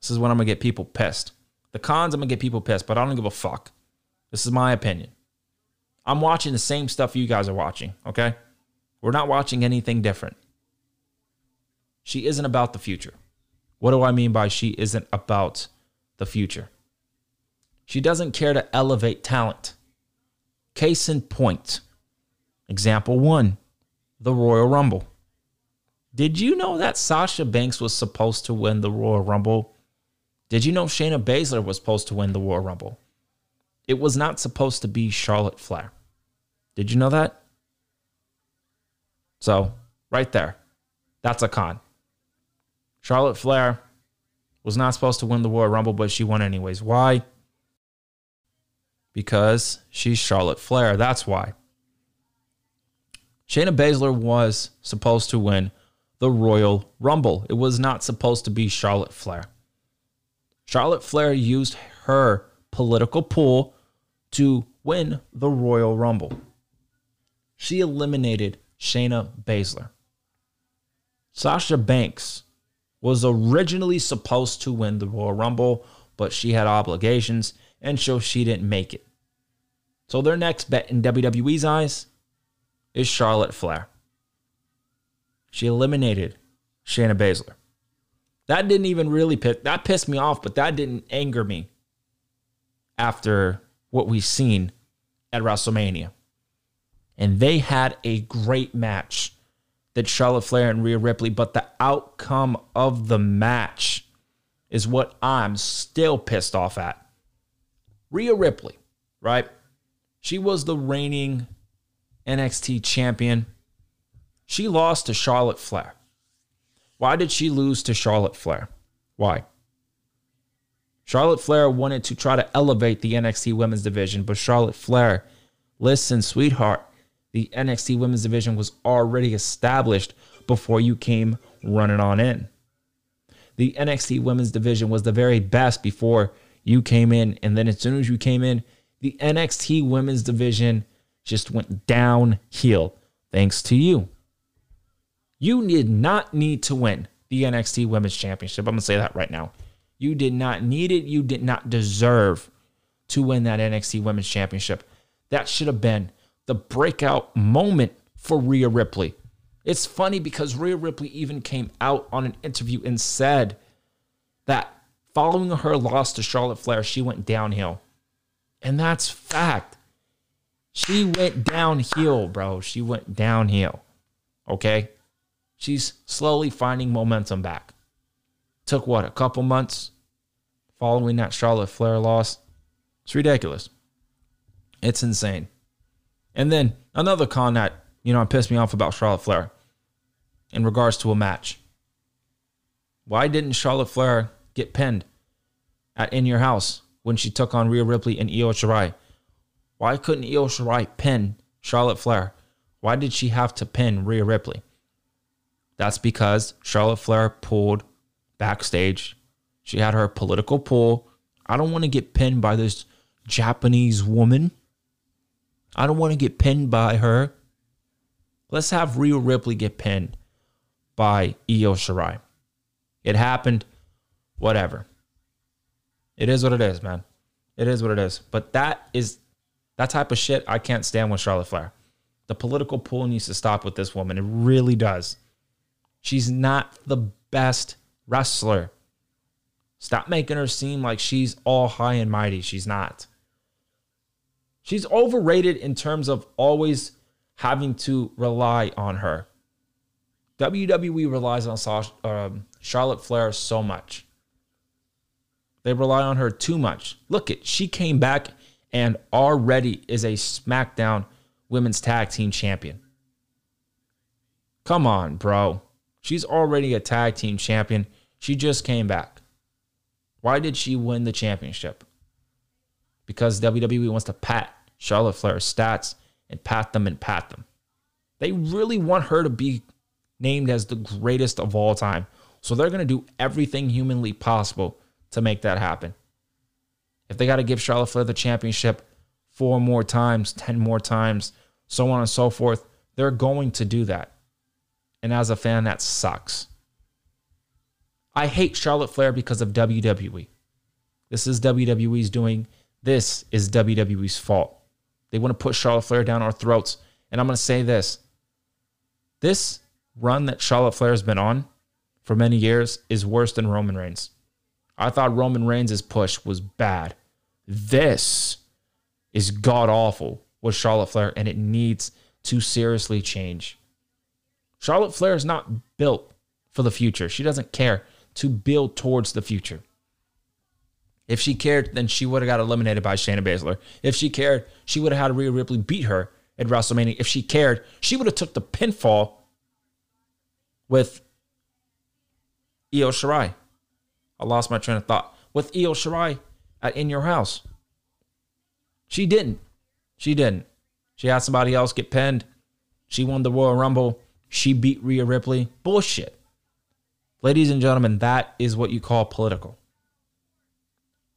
This 0.00 0.12
is 0.12 0.18
when 0.20 0.30
I'm 0.30 0.38
to 0.38 0.44
get 0.44 0.60
people 0.60 0.84
pissed. 0.84 1.32
The 1.72 1.80
cons, 1.80 2.14
I'm 2.14 2.20
to 2.20 2.26
get 2.28 2.38
people 2.38 2.60
pissed, 2.60 2.86
but 2.86 2.96
I 2.96 3.04
don't 3.04 3.16
give 3.16 3.24
a 3.24 3.32
fuck. 3.32 3.72
This 4.30 4.46
is 4.46 4.52
my 4.52 4.70
opinion. 4.70 5.10
I'm 6.06 6.20
watching 6.20 6.52
the 6.52 6.58
same 6.60 6.86
stuff 6.88 7.16
you 7.16 7.26
guys 7.26 7.48
are 7.48 7.54
watching, 7.54 7.94
okay? 8.06 8.36
We're 9.02 9.10
not 9.10 9.26
watching 9.26 9.64
anything 9.64 10.02
different. 10.02 10.36
She 12.04 12.26
isn't 12.26 12.44
about 12.44 12.74
the 12.74 12.78
future. 12.78 13.14
What 13.80 13.90
do 13.90 14.04
I 14.04 14.12
mean 14.12 14.30
by 14.30 14.46
she 14.46 14.68
isn't 14.78 15.08
about 15.12 15.66
the 16.18 16.26
future? 16.26 16.70
She 17.86 18.00
doesn't 18.00 18.34
care 18.34 18.52
to 18.52 18.68
elevate 18.72 19.24
talent. 19.24 19.74
Case 20.76 21.08
in 21.08 21.22
point. 21.22 21.80
Example 22.68 23.18
one 23.18 23.56
the 24.20 24.32
Royal 24.32 24.68
Rumble. 24.68 25.09
Did 26.20 26.38
you 26.38 26.54
know 26.54 26.76
that 26.76 26.98
Sasha 26.98 27.46
Banks 27.46 27.80
was 27.80 27.94
supposed 27.94 28.44
to 28.44 28.52
win 28.52 28.82
the 28.82 28.90
Royal 28.90 29.22
Rumble? 29.22 29.74
Did 30.50 30.66
you 30.66 30.70
know 30.70 30.84
Shayna 30.84 31.18
Baszler 31.18 31.64
was 31.64 31.78
supposed 31.78 32.08
to 32.08 32.14
win 32.14 32.34
the 32.34 32.38
Royal 32.38 32.60
Rumble? 32.60 33.00
It 33.88 33.98
was 33.98 34.18
not 34.18 34.38
supposed 34.38 34.82
to 34.82 34.88
be 34.88 35.08
Charlotte 35.08 35.58
Flair. 35.58 35.92
Did 36.74 36.90
you 36.90 36.98
know 36.98 37.08
that? 37.08 37.40
So, 39.40 39.72
right 40.10 40.30
there, 40.30 40.58
that's 41.22 41.42
a 41.42 41.48
con. 41.48 41.80
Charlotte 43.00 43.38
Flair 43.38 43.80
was 44.62 44.76
not 44.76 44.90
supposed 44.90 45.20
to 45.20 45.26
win 45.26 45.40
the 45.40 45.48
Royal 45.48 45.68
Rumble, 45.68 45.94
but 45.94 46.10
she 46.10 46.22
won 46.22 46.42
anyways. 46.42 46.82
Why? 46.82 47.22
Because 49.14 49.80
she's 49.88 50.18
Charlotte 50.18 50.60
Flair. 50.60 50.98
That's 50.98 51.26
why. 51.26 51.54
Shayna 53.48 53.74
Baszler 53.74 54.14
was 54.14 54.68
supposed 54.82 55.30
to 55.30 55.38
win 55.38 55.70
the 56.20 56.30
Royal 56.30 56.92
Rumble. 57.00 57.44
It 57.50 57.54
was 57.54 57.80
not 57.80 58.04
supposed 58.04 58.44
to 58.44 58.50
be 58.50 58.68
Charlotte 58.68 59.12
Flair. 59.12 59.44
Charlotte 60.66 61.02
Flair 61.02 61.32
used 61.32 61.74
her 62.04 62.46
political 62.70 63.22
pull 63.22 63.74
to 64.30 64.64
win 64.84 65.20
the 65.32 65.48
Royal 65.48 65.96
Rumble. 65.96 66.32
She 67.56 67.80
eliminated 67.80 68.58
Shayna 68.78 69.30
Baszler. 69.44 69.90
Sasha 71.32 71.76
Banks 71.76 72.44
was 73.00 73.24
originally 73.24 73.98
supposed 73.98 74.62
to 74.62 74.72
win 74.72 74.98
the 74.98 75.08
Royal 75.08 75.32
Rumble, 75.32 75.84
but 76.16 76.32
she 76.32 76.52
had 76.52 76.66
obligations, 76.66 77.54
and 77.80 77.98
so 77.98 78.18
she 78.18 78.44
didn't 78.44 78.68
make 78.68 78.94
it. 78.94 79.06
So 80.08 80.22
their 80.22 80.36
next 80.36 80.70
bet 80.70 80.90
in 80.90 81.02
WWE's 81.02 81.64
eyes 81.64 82.06
is 82.94 83.08
Charlotte 83.08 83.54
Flair. 83.54 83.89
She 85.50 85.66
eliminated 85.66 86.36
Shayna 86.86 87.16
Baszler. 87.16 87.54
That 88.46 88.68
didn't 88.68 88.86
even 88.86 89.10
really 89.10 89.36
piss 89.36 89.58
that 89.62 89.84
pissed 89.84 90.08
me 90.08 90.18
off, 90.18 90.42
but 90.42 90.56
that 90.56 90.76
didn't 90.76 91.04
anger 91.10 91.44
me 91.44 91.70
after 92.98 93.62
what 93.90 94.08
we've 94.08 94.24
seen 94.24 94.72
at 95.32 95.42
WrestleMania. 95.42 96.10
And 97.16 97.38
they 97.38 97.58
had 97.58 97.96
a 98.02 98.20
great 98.22 98.74
match 98.74 99.34
that 99.94 100.08
Charlotte 100.08 100.42
Flair 100.42 100.70
and 100.70 100.82
Rhea 100.82 100.98
Ripley, 100.98 101.30
but 101.30 101.54
the 101.54 101.66
outcome 101.78 102.56
of 102.74 103.08
the 103.08 103.18
match 103.18 104.06
is 104.70 104.86
what 104.86 105.16
I'm 105.22 105.56
still 105.56 106.16
pissed 106.18 106.54
off 106.54 106.78
at. 106.78 107.04
Rhea 108.10 108.34
Ripley, 108.34 108.78
right? 109.20 109.48
She 110.20 110.38
was 110.38 110.64
the 110.64 110.76
reigning 110.76 111.46
NXT 112.26 112.82
champion. 112.84 113.46
She 114.50 114.66
lost 114.66 115.06
to 115.06 115.14
Charlotte 115.14 115.60
Flair. 115.60 115.94
Why 116.98 117.14
did 117.14 117.30
she 117.30 117.50
lose 117.50 117.84
to 117.84 117.94
Charlotte 117.94 118.34
Flair? 118.34 118.68
Why? 119.14 119.44
Charlotte 121.04 121.40
Flair 121.40 121.70
wanted 121.70 122.02
to 122.02 122.16
try 122.16 122.34
to 122.34 122.50
elevate 122.52 123.00
the 123.00 123.12
NXT 123.12 123.52
women's 123.52 123.84
division, 123.84 124.24
but 124.24 124.36
Charlotte 124.36 124.74
Flair, 124.74 125.24
listen, 125.78 126.20
sweetheart, 126.20 126.84
the 127.30 127.48
NXT 127.56 127.96
women's 127.96 128.24
division 128.24 128.56
was 128.56 128.72
already 128.84 129.34
established 129.34 130.14
before 130.48 130.80
you 130.80 130.96
came 130.96 131.38
running 131.62 132.00
on 132.00 132.18
in. 132.18 132.48
The 133.54 133.76
NXT 133.78 134.20
women's 134.20 134.50
division 134.50 134.90
was 134.90 135.04
the 135.04 135.12
very 135.12 135.38
best 135.38 135.80
before 135.80 136.32
you 136.64 136.82
came 136.82 137.12
in. 137.12 137.38
And 137.40 137.56
then 137.56 137.68
as 137.68 137.78
soon 137.78 138.00
as 138.00 138.08
you 138.08 138.18
came 138.18 138.42
in, 138.42 138.64
the 138.98 139.16
NXT 139.20 139.88
women's 139.88 140.24
division 140.24 140.86
just 141.22 141.52
went 141.52 141.86
downhill 141.86 142.96
thanks 143.30 143.62
to 143.62 143.76
you. 143.76 144.08
You 145.40 145.66
did 145.66 145.88
not 145.88 146.32
need 146.32 146.62
to 146.64 146.76
win 146.76 147.08
the 147.30 147.42
NXT 147.42 147.86
Women's 147.86 148.16
Championship. 148.16 148.66
I'm 148.68 148.74
going 148.74 148.78
to 148.78 148.84
say 148.84 148.96
that 148.96 149.16
right 149.16 149.30
now. 149.30 149.52
You 149.98 150.14
did 150.14 150.34
not 150.34 150.62
need 150.62 150.92
it. 150.92 151.04
You 151.04 151.22
did 151.22 151.42
not 151.42 151.68
deserve 151.68 152.50
to 153.08 153.22
win 153.22 153.42
that 153.44 153.58
NXT 153.58 154.02
Women's 154.02 154.28
Championship. 154.28 154.84
That 155.30 155.48
should 155.48 155.66
have 155.66 155.80
been 155.80 156.10
the 156.46 156.54
breakout 156.54 157.34
moment 157.34 157.92
for 158.16 158.38
Rhea 158.38 158.68
Ripley. 158.68 159.14
It's 159.64 159.86
funny 159.86 160.18
because 160.18 160.56
Rhea 160.56 160.76
Ripley 160.76 161.08
even 161.08 161.40
came 161.40 161.70
out 161.80 162.08
on 162.12 162.24
an 162.24 162.36
interview 162.42 162.80
and 162.84 163.00
said 163.00 163.56
that 164.46 164.74
following 165.14 165.50
her 165.50 165.76
loss 165.76 166.12
to 166.14 166.22
Charlotte 166.22 166.58
Flair, 166.58 166.82
she 166.82 167.02
went 167.02 167.24
downhill. 167.24 167.80
And 168.62 168.78
that's 168.78 169.08
fact. 169.08 169.76
She 170.72 171.04
went 171.04 171.44
downhill, 171.44 172.28
bro. 172.28 172.60
She 172.60 172.82
went 172.82 173.14
downhill. 173.14 173.82
Okay? 174.48 174.90
She's 175.60 175.92
slowly 176.06 176.48
finding 176.48 176.90
momentum 176.90 177.42
back. 177.42 177.74
Took 178.64 178.86
what, 178.86 179.04
a 179.04 179.10
couple 179.10 179.42
months 179.42 179.90
following 180.78 181.16
that 181.16 181.34
Charlotte 181.34 181.68
Flair 181.68 181.98
loss? 181.98 182.38
It's 183.04 183.14
ridiculous. 183.14 183.68
It's 184.82 185.02
insane. 185.02 185.48
And 186.34 186.50
then 186.50 186.76
another 186.94 187.26
con 187.26 187.52
that, 187.54 187.84
you 188.02 188.14
know, 188.14 188.24
pissed 188.24 188.50
me 188.50 188.56
off 188.56 188.72
about 188.72 188.94
Charlotte 188.94 189.20
Flair 189.20 189.50
in 190.50 190.64
regards 190.64 190.96
to 190.98 191.10
a 191.10 191.14
match. 191.14 191.60
Why 193.04 193.28
didn't 193.28 193.52
Charlotte 193.52 193.90
Flair 193.90 194.30
get 194.54 194.72
pinned 194.72 195.04
at 195.94 196.10
In 196.10 196.24
Your 196.24 196.38
House 196.38 196.80
when 197.02 197.16
she 197.16 197.30
took 197.30 197.54
on 197.54 197.68
Rhea 197.68 197.84
Ripley 197.84 198.18
and 198.18 198.30
Io 198.30 198.52
Shirai? 198.52 198.94
Why 199.76 199.98
couldn't 199.98 200.24
Io 200.24 200.46
Shirai 200.46 200.86
pin 200.96 201.36
Charlotte 201.60 201.98
Flair? 201.98 202.32
Why 202.80 202.96
did 202.96 203.12
she 203.12 203.28
have 203.28 203.54
to 203.56 203.66
pin 203.66 204.06
Rhea 204.06 204.24
Ripley? 204.24 204.62
That's 205.80 205.96
because 205.96 206.52
Charlotte 206.62 206.98
Flair 206.98 207.30
pulled 207.30 207.84
backstage. 208.36 209.16
She 209.62 209.78
had 209.78 209.94
her 209.94 210.08
political 210.08 210.58
pull. 210.58 211.08
I 211.46 211.56
don't 211.56 211.72
want 211.72 211.84
to 211.84 211.88
get 211.88 212.12
pinned 212.12 212.42
by 212.42 212.54
this 212.54 212.84
Japanese 213.26 214.04
woman. 214.04 214.50
I 215.74 215.86
don't 215.86 215.96
want 215.96 216.12
to 216.12 216.18
get 216.18 216.38
pinned 216.38 216.70
by 216.70 216.98
her. 216.98 217.32
Let's 218.50 218.68
have 218.68 218.98
Rhea 218.98 219.16
Ripley 219.16 219.54
get 219.54 219.78
pinned 219.78 220.18
by 220.96 221.34
Io 221.48 221.72
Shirai. 221.72 222.20
It 223.02 223.16
happened. 223.16 223.64
Whatever. 224.36 224.86
It 226.18 226.28
is 226.28 226.44
what 226.44 226.52
it 226.52 226.60
is, 226.60 226.82
man. 226.82 227.04
It 227.56 227.68
is 227.68 227.82
what 227.82 227.92
it 227.92 227.98
is. 227.98 228.18
But 228.30 228.52
that 228.52 228.86
is 228.92 229.16
that 229.78 229.88
type 229.88 230.12
of 230.12 230.18
shit 230.18 230.44
I 230.46 230.58
can't 230.58 230.84
stand 230.84 231.10
with 231.10 231.22
Charlotte 231.22 231.48
Flair. 231.48 231.72
The 232.26 232.34
political 232.34 232.78
pull 232.78 233.06
needs 233.06 233.24
to 233.24 233.34
stop 233.34 233.64
with 233.64 233.76
this 233.76 233.94
woman. 233.94 234.18
It 234.18 234.24
really 234.26 234.76
does. 234.76 235.16
She's 236.00 236.30
not 236.30 236.78
the 236.86 236.96
best 237.30 237.76
wrestler. 238.06 238.70
Stop 239.78 240.08
making 240.08 240.36
her 240.36 240.46
seem 240.46 240.82
like 240.82 240.98
she's 240.98 241.36
all 241.44 241.68
high 241.68 241.94
and 241.94 242.10
mighty. 242.10 242.40
She's 242.40 242.66
not. 242.66 243.06
She's 244.62 244.86
overrated 244.86 245.56
in 245.56 245.74
terms 245.74 246.08
of 246.08 246.26
always 246.36 246.92
having 247.36 247.74
to 247.74 248.12
rely 248.16 248.72
on 248.76 248.96
her. 248.96 249.26
WWE 250.38 251.10
relies 251.10 251.46
on 251.46 251.84
um, 252.04 252.46
Charlotte 252.60 253.04
Flair 253.04 253.32
so 253.32 253.62
much. 253.62 254.06
They 255.62 255.72
rely 255.72 256.02
on 256.02 256.16
her 256.16 256.30
too 256.30 256.58
much. 256.58 256.98
Look 257.08 257.30
it, 257.30 257.46
she 257.46 257.68
came 257.68 257.98
back 257.98 258.28
and 258.72 258.96
already 259.12 259.82
is 259.88 260.04
a 260.04 260.12
SmackDown 260.12 261.06
Women's 261.48 261.80
Tag 261.80 262.10
Team 262.10 262.30
Champion. 262.30 262.80
Come 264.64 264.86
on, 264.86 265.16
bro. 265.16 265.62
She's 266.00 266.24
already 266.24 266.74
a 266.74 266.80
tag 266.80 267.14
team 267.14 267.36
champion. 267.36 267.86
She 268.18 268.36
just 268.36 268.64
came 268.64 268.86
back. 268.86 269.20
Why 270.20 270.38
did 270.38 270.56
she 270.56 270.76
win 270.76 271.04
the 271.04 271.12
championship? 271.12 271.84
Because 273.06 273.40
WWE 273.40 273.90
wants 273.90 274.04
to 274.04 274.12
pat 274.12 274.54
Charlotte 274.78 275.14
Flair's 275.14 275.52
stats 275.52 275.94
and 276.28 276.42
pat 276.42 276.72
them 276.72 276.86
and 276.86 277.00
pat 277.00 277.30
them. 277.30 277.44
They 278.18 278.32
really 278.32 278.78
want 278.78 279.04
her 279.04 279.22
to 279.22 279.30
be 279.30 279.62
named 280.20 280.50
as 280.50 280.66
the 280.66 280.76
greatest 280.76 281.40
of 281.40 281.56
all 281.56 281.74
time. 281.74 282.06
So 282.42 282.54
they're 282.54 282.70
going 282.70 282.86
to 282.86 283.00
do 283.00 283.06
everything 283.18 283.68
humanly 283.70 284.12
possible 284.12 284.78
to 285.10 285.20
make 285.20 285.42
that 285.42 285.58
happen. 285.58 285.94
If 287.08 287.16
they 287.16 287.26
got 287.26 287.36
to 287.36 287.42
give 287.42 287.60
Charlotte 287.60 287.88
Flair 287.88 288.04
the 288.04 288.14
championship 288.14 288.82
four 289.28 289.60
more 289.60 289.82
times, 289.82 290.32
10 290.34 290.58
more 290.58 290.78
times, 290.78 291.32
so 291.66 291.90
on 291.90 292.00
and 292.00 292.08
so 292.08 292.30
forth, 292.30 292.64
they're 292.94 293.10
going 293.10 293.50
to 293.52 293.64
do 293.64 293.84
that. 293.86 294.09
And 295.02 295.12
as 295.12 295.30
a 295.30 295.36
fan, 295.36 295.64
that 295.64 295.80
sucks. 295.80 296.48
I 298.14 298.26
hate 298.26 298.56
Charlotte 298.56 298.88
Flair 298.88 299.12
because 299.12 299.40
of 299.40 299.52
WWE. 299.52 300.26
This 301.10 301.26
is 301.26 301.40
WWE's 301.40 302.10
doing. 302.10 302.46
This 302.82 303.24
is 303.30 303.50
WWE's 303.50 304.18
fault. 304.18 304.56
They 305.10 305.18
want 305.18 305.30
to 305.30 305.42
put 305.42 305.54
Charlotte 305.54 305.82
Flair 305.82 306.04
down 306.04 306.22
our 306.22 306.32
throats. 306.32 306.76
And 307.10 307.20
I'm 307.20 307.26
going 307.26 307.36
to 307.36 307.42
say 307.42 307.62
this 307.62 307.98
this 309.20 309.60
run 309.96 310.26
that 310.26 310.40
Charlotte 310.40 310.74
Flair 310.74 310.90
has 310.90 311.02
been 311.02 311.18
on 311.18 311.44
for 312.02 312.16
many 312.16 312.36
years 312.36 312.78
is 312.88 313.04
worse 313.04 313.32
than 313.32 313.46
Roman 313.46 313.76
Reigns. 313.76 314.10
I 314.78 314.90
thought 314.90 315.14
Roman 315.14 315.46
Reigns' 315.46 315.82
push 315.82 316.24
was 316.24 316.40
bad. 316.40 316.94
This 317.46 318.38
is 319.12 319.30
god 319.30 319.68
awful. 319.68 320.24
with 320.42 320.54
Charlotte 320.54 320.88
Flair, 320.88 321.12
and 321.16 321.28
it 321.28 321.36
needs 321.36 321.92
to 322.22 322.40
seriously 322.40 323.02
change. 323.02 323.58
Charlotte 324.60 324.94
Flair 324.94 325.14
is 325.14 325.24
not 325.24 325.76
built 325.76 326.12
for 326.52 326.62
the 326.62 326.70
future. 326.70 327.08
She 327.08 327.22
doesn't 327.22 327.52
care 327.52 327.84
to 328.14 328.28
build 328.28 328.76
towards 328.76 329.12
the 329.12 329.22
future. 329.22 329.60
If 331.08 331.18
she 331.18 331.34
cared, 331.34 331.74
then 331.74 331.88
she 331.88 332.06
would 332.06 332.22
have 332.22 332.28
got 332.28 332.38
eliminated 332.38 332.82
by 332.82 332.94
Shayna 332.94 333.20
Baszler. 333.20 333.56
If 333.82 333.96
she 333.96 334.10
cared, 334.10 334.44
she 334.64 334.78
would 334.78 334.92
have 334.92 335.00
had 335.00 335.16
Rhea 335.16 335.32
Ripley 335.32 335.58
beat 335.58 335.86
her 335.86 336.12
at 336.38 336.46
WrestleMania. 336.46 336.96
If 337.00 337.06
she 337.06 337.22
cared, 337.22 337.64
she 337.80 337.96
would 337.96 338.06
have 338.06 338.14
took 338.14 338.34
the 338.34 338.40
pinfall 338.40 339.14
with 340.68 341.00
Io 342.72 342.90
Shirai. 342.90 343.34
I 344.20 344.24
lost 344.24 344.50
my 344.50 344.58
train 344.58 344.76
of 344.76 344.86
thought. 344.86 345.16
With 345.32 345.50
Io 345.56 345.72
Shirai 345.72 346.20
at 346.62 346.76
In 346.76 346.90
Your 346.90 347.02
House. 347.02 347.42
She 348.86 349.06
didn't. 349.06 349.40
She 349.96 350.14
didn't. 350.14 350.46
She 350.94 351.08
had 351.08 351.18
somebody 351.18 351.54
else 351.54 351.72
get 351.72 351.90
pinned. 351.90 352.24
She 352.86 353.04
won 353.04 353.22
the 353.22 353.32
Royal 353.32 353.54
Rumble. 353.54 354.00
She 354.30 354.52
beat 354.52 354.82
Rhea 354.82 355.04
Ripley. 355.04 355.48
Bullshit. 355.64 356.18
Ladies 357.20 357.50
and 357.50 357.60
gentlemen, 357.60 357.98
that 357.98 358.34
is 358.38 358.56
what 358.56 358.70
you 358.70 358.80
call 358.80 359.04
political. 359.04 359.58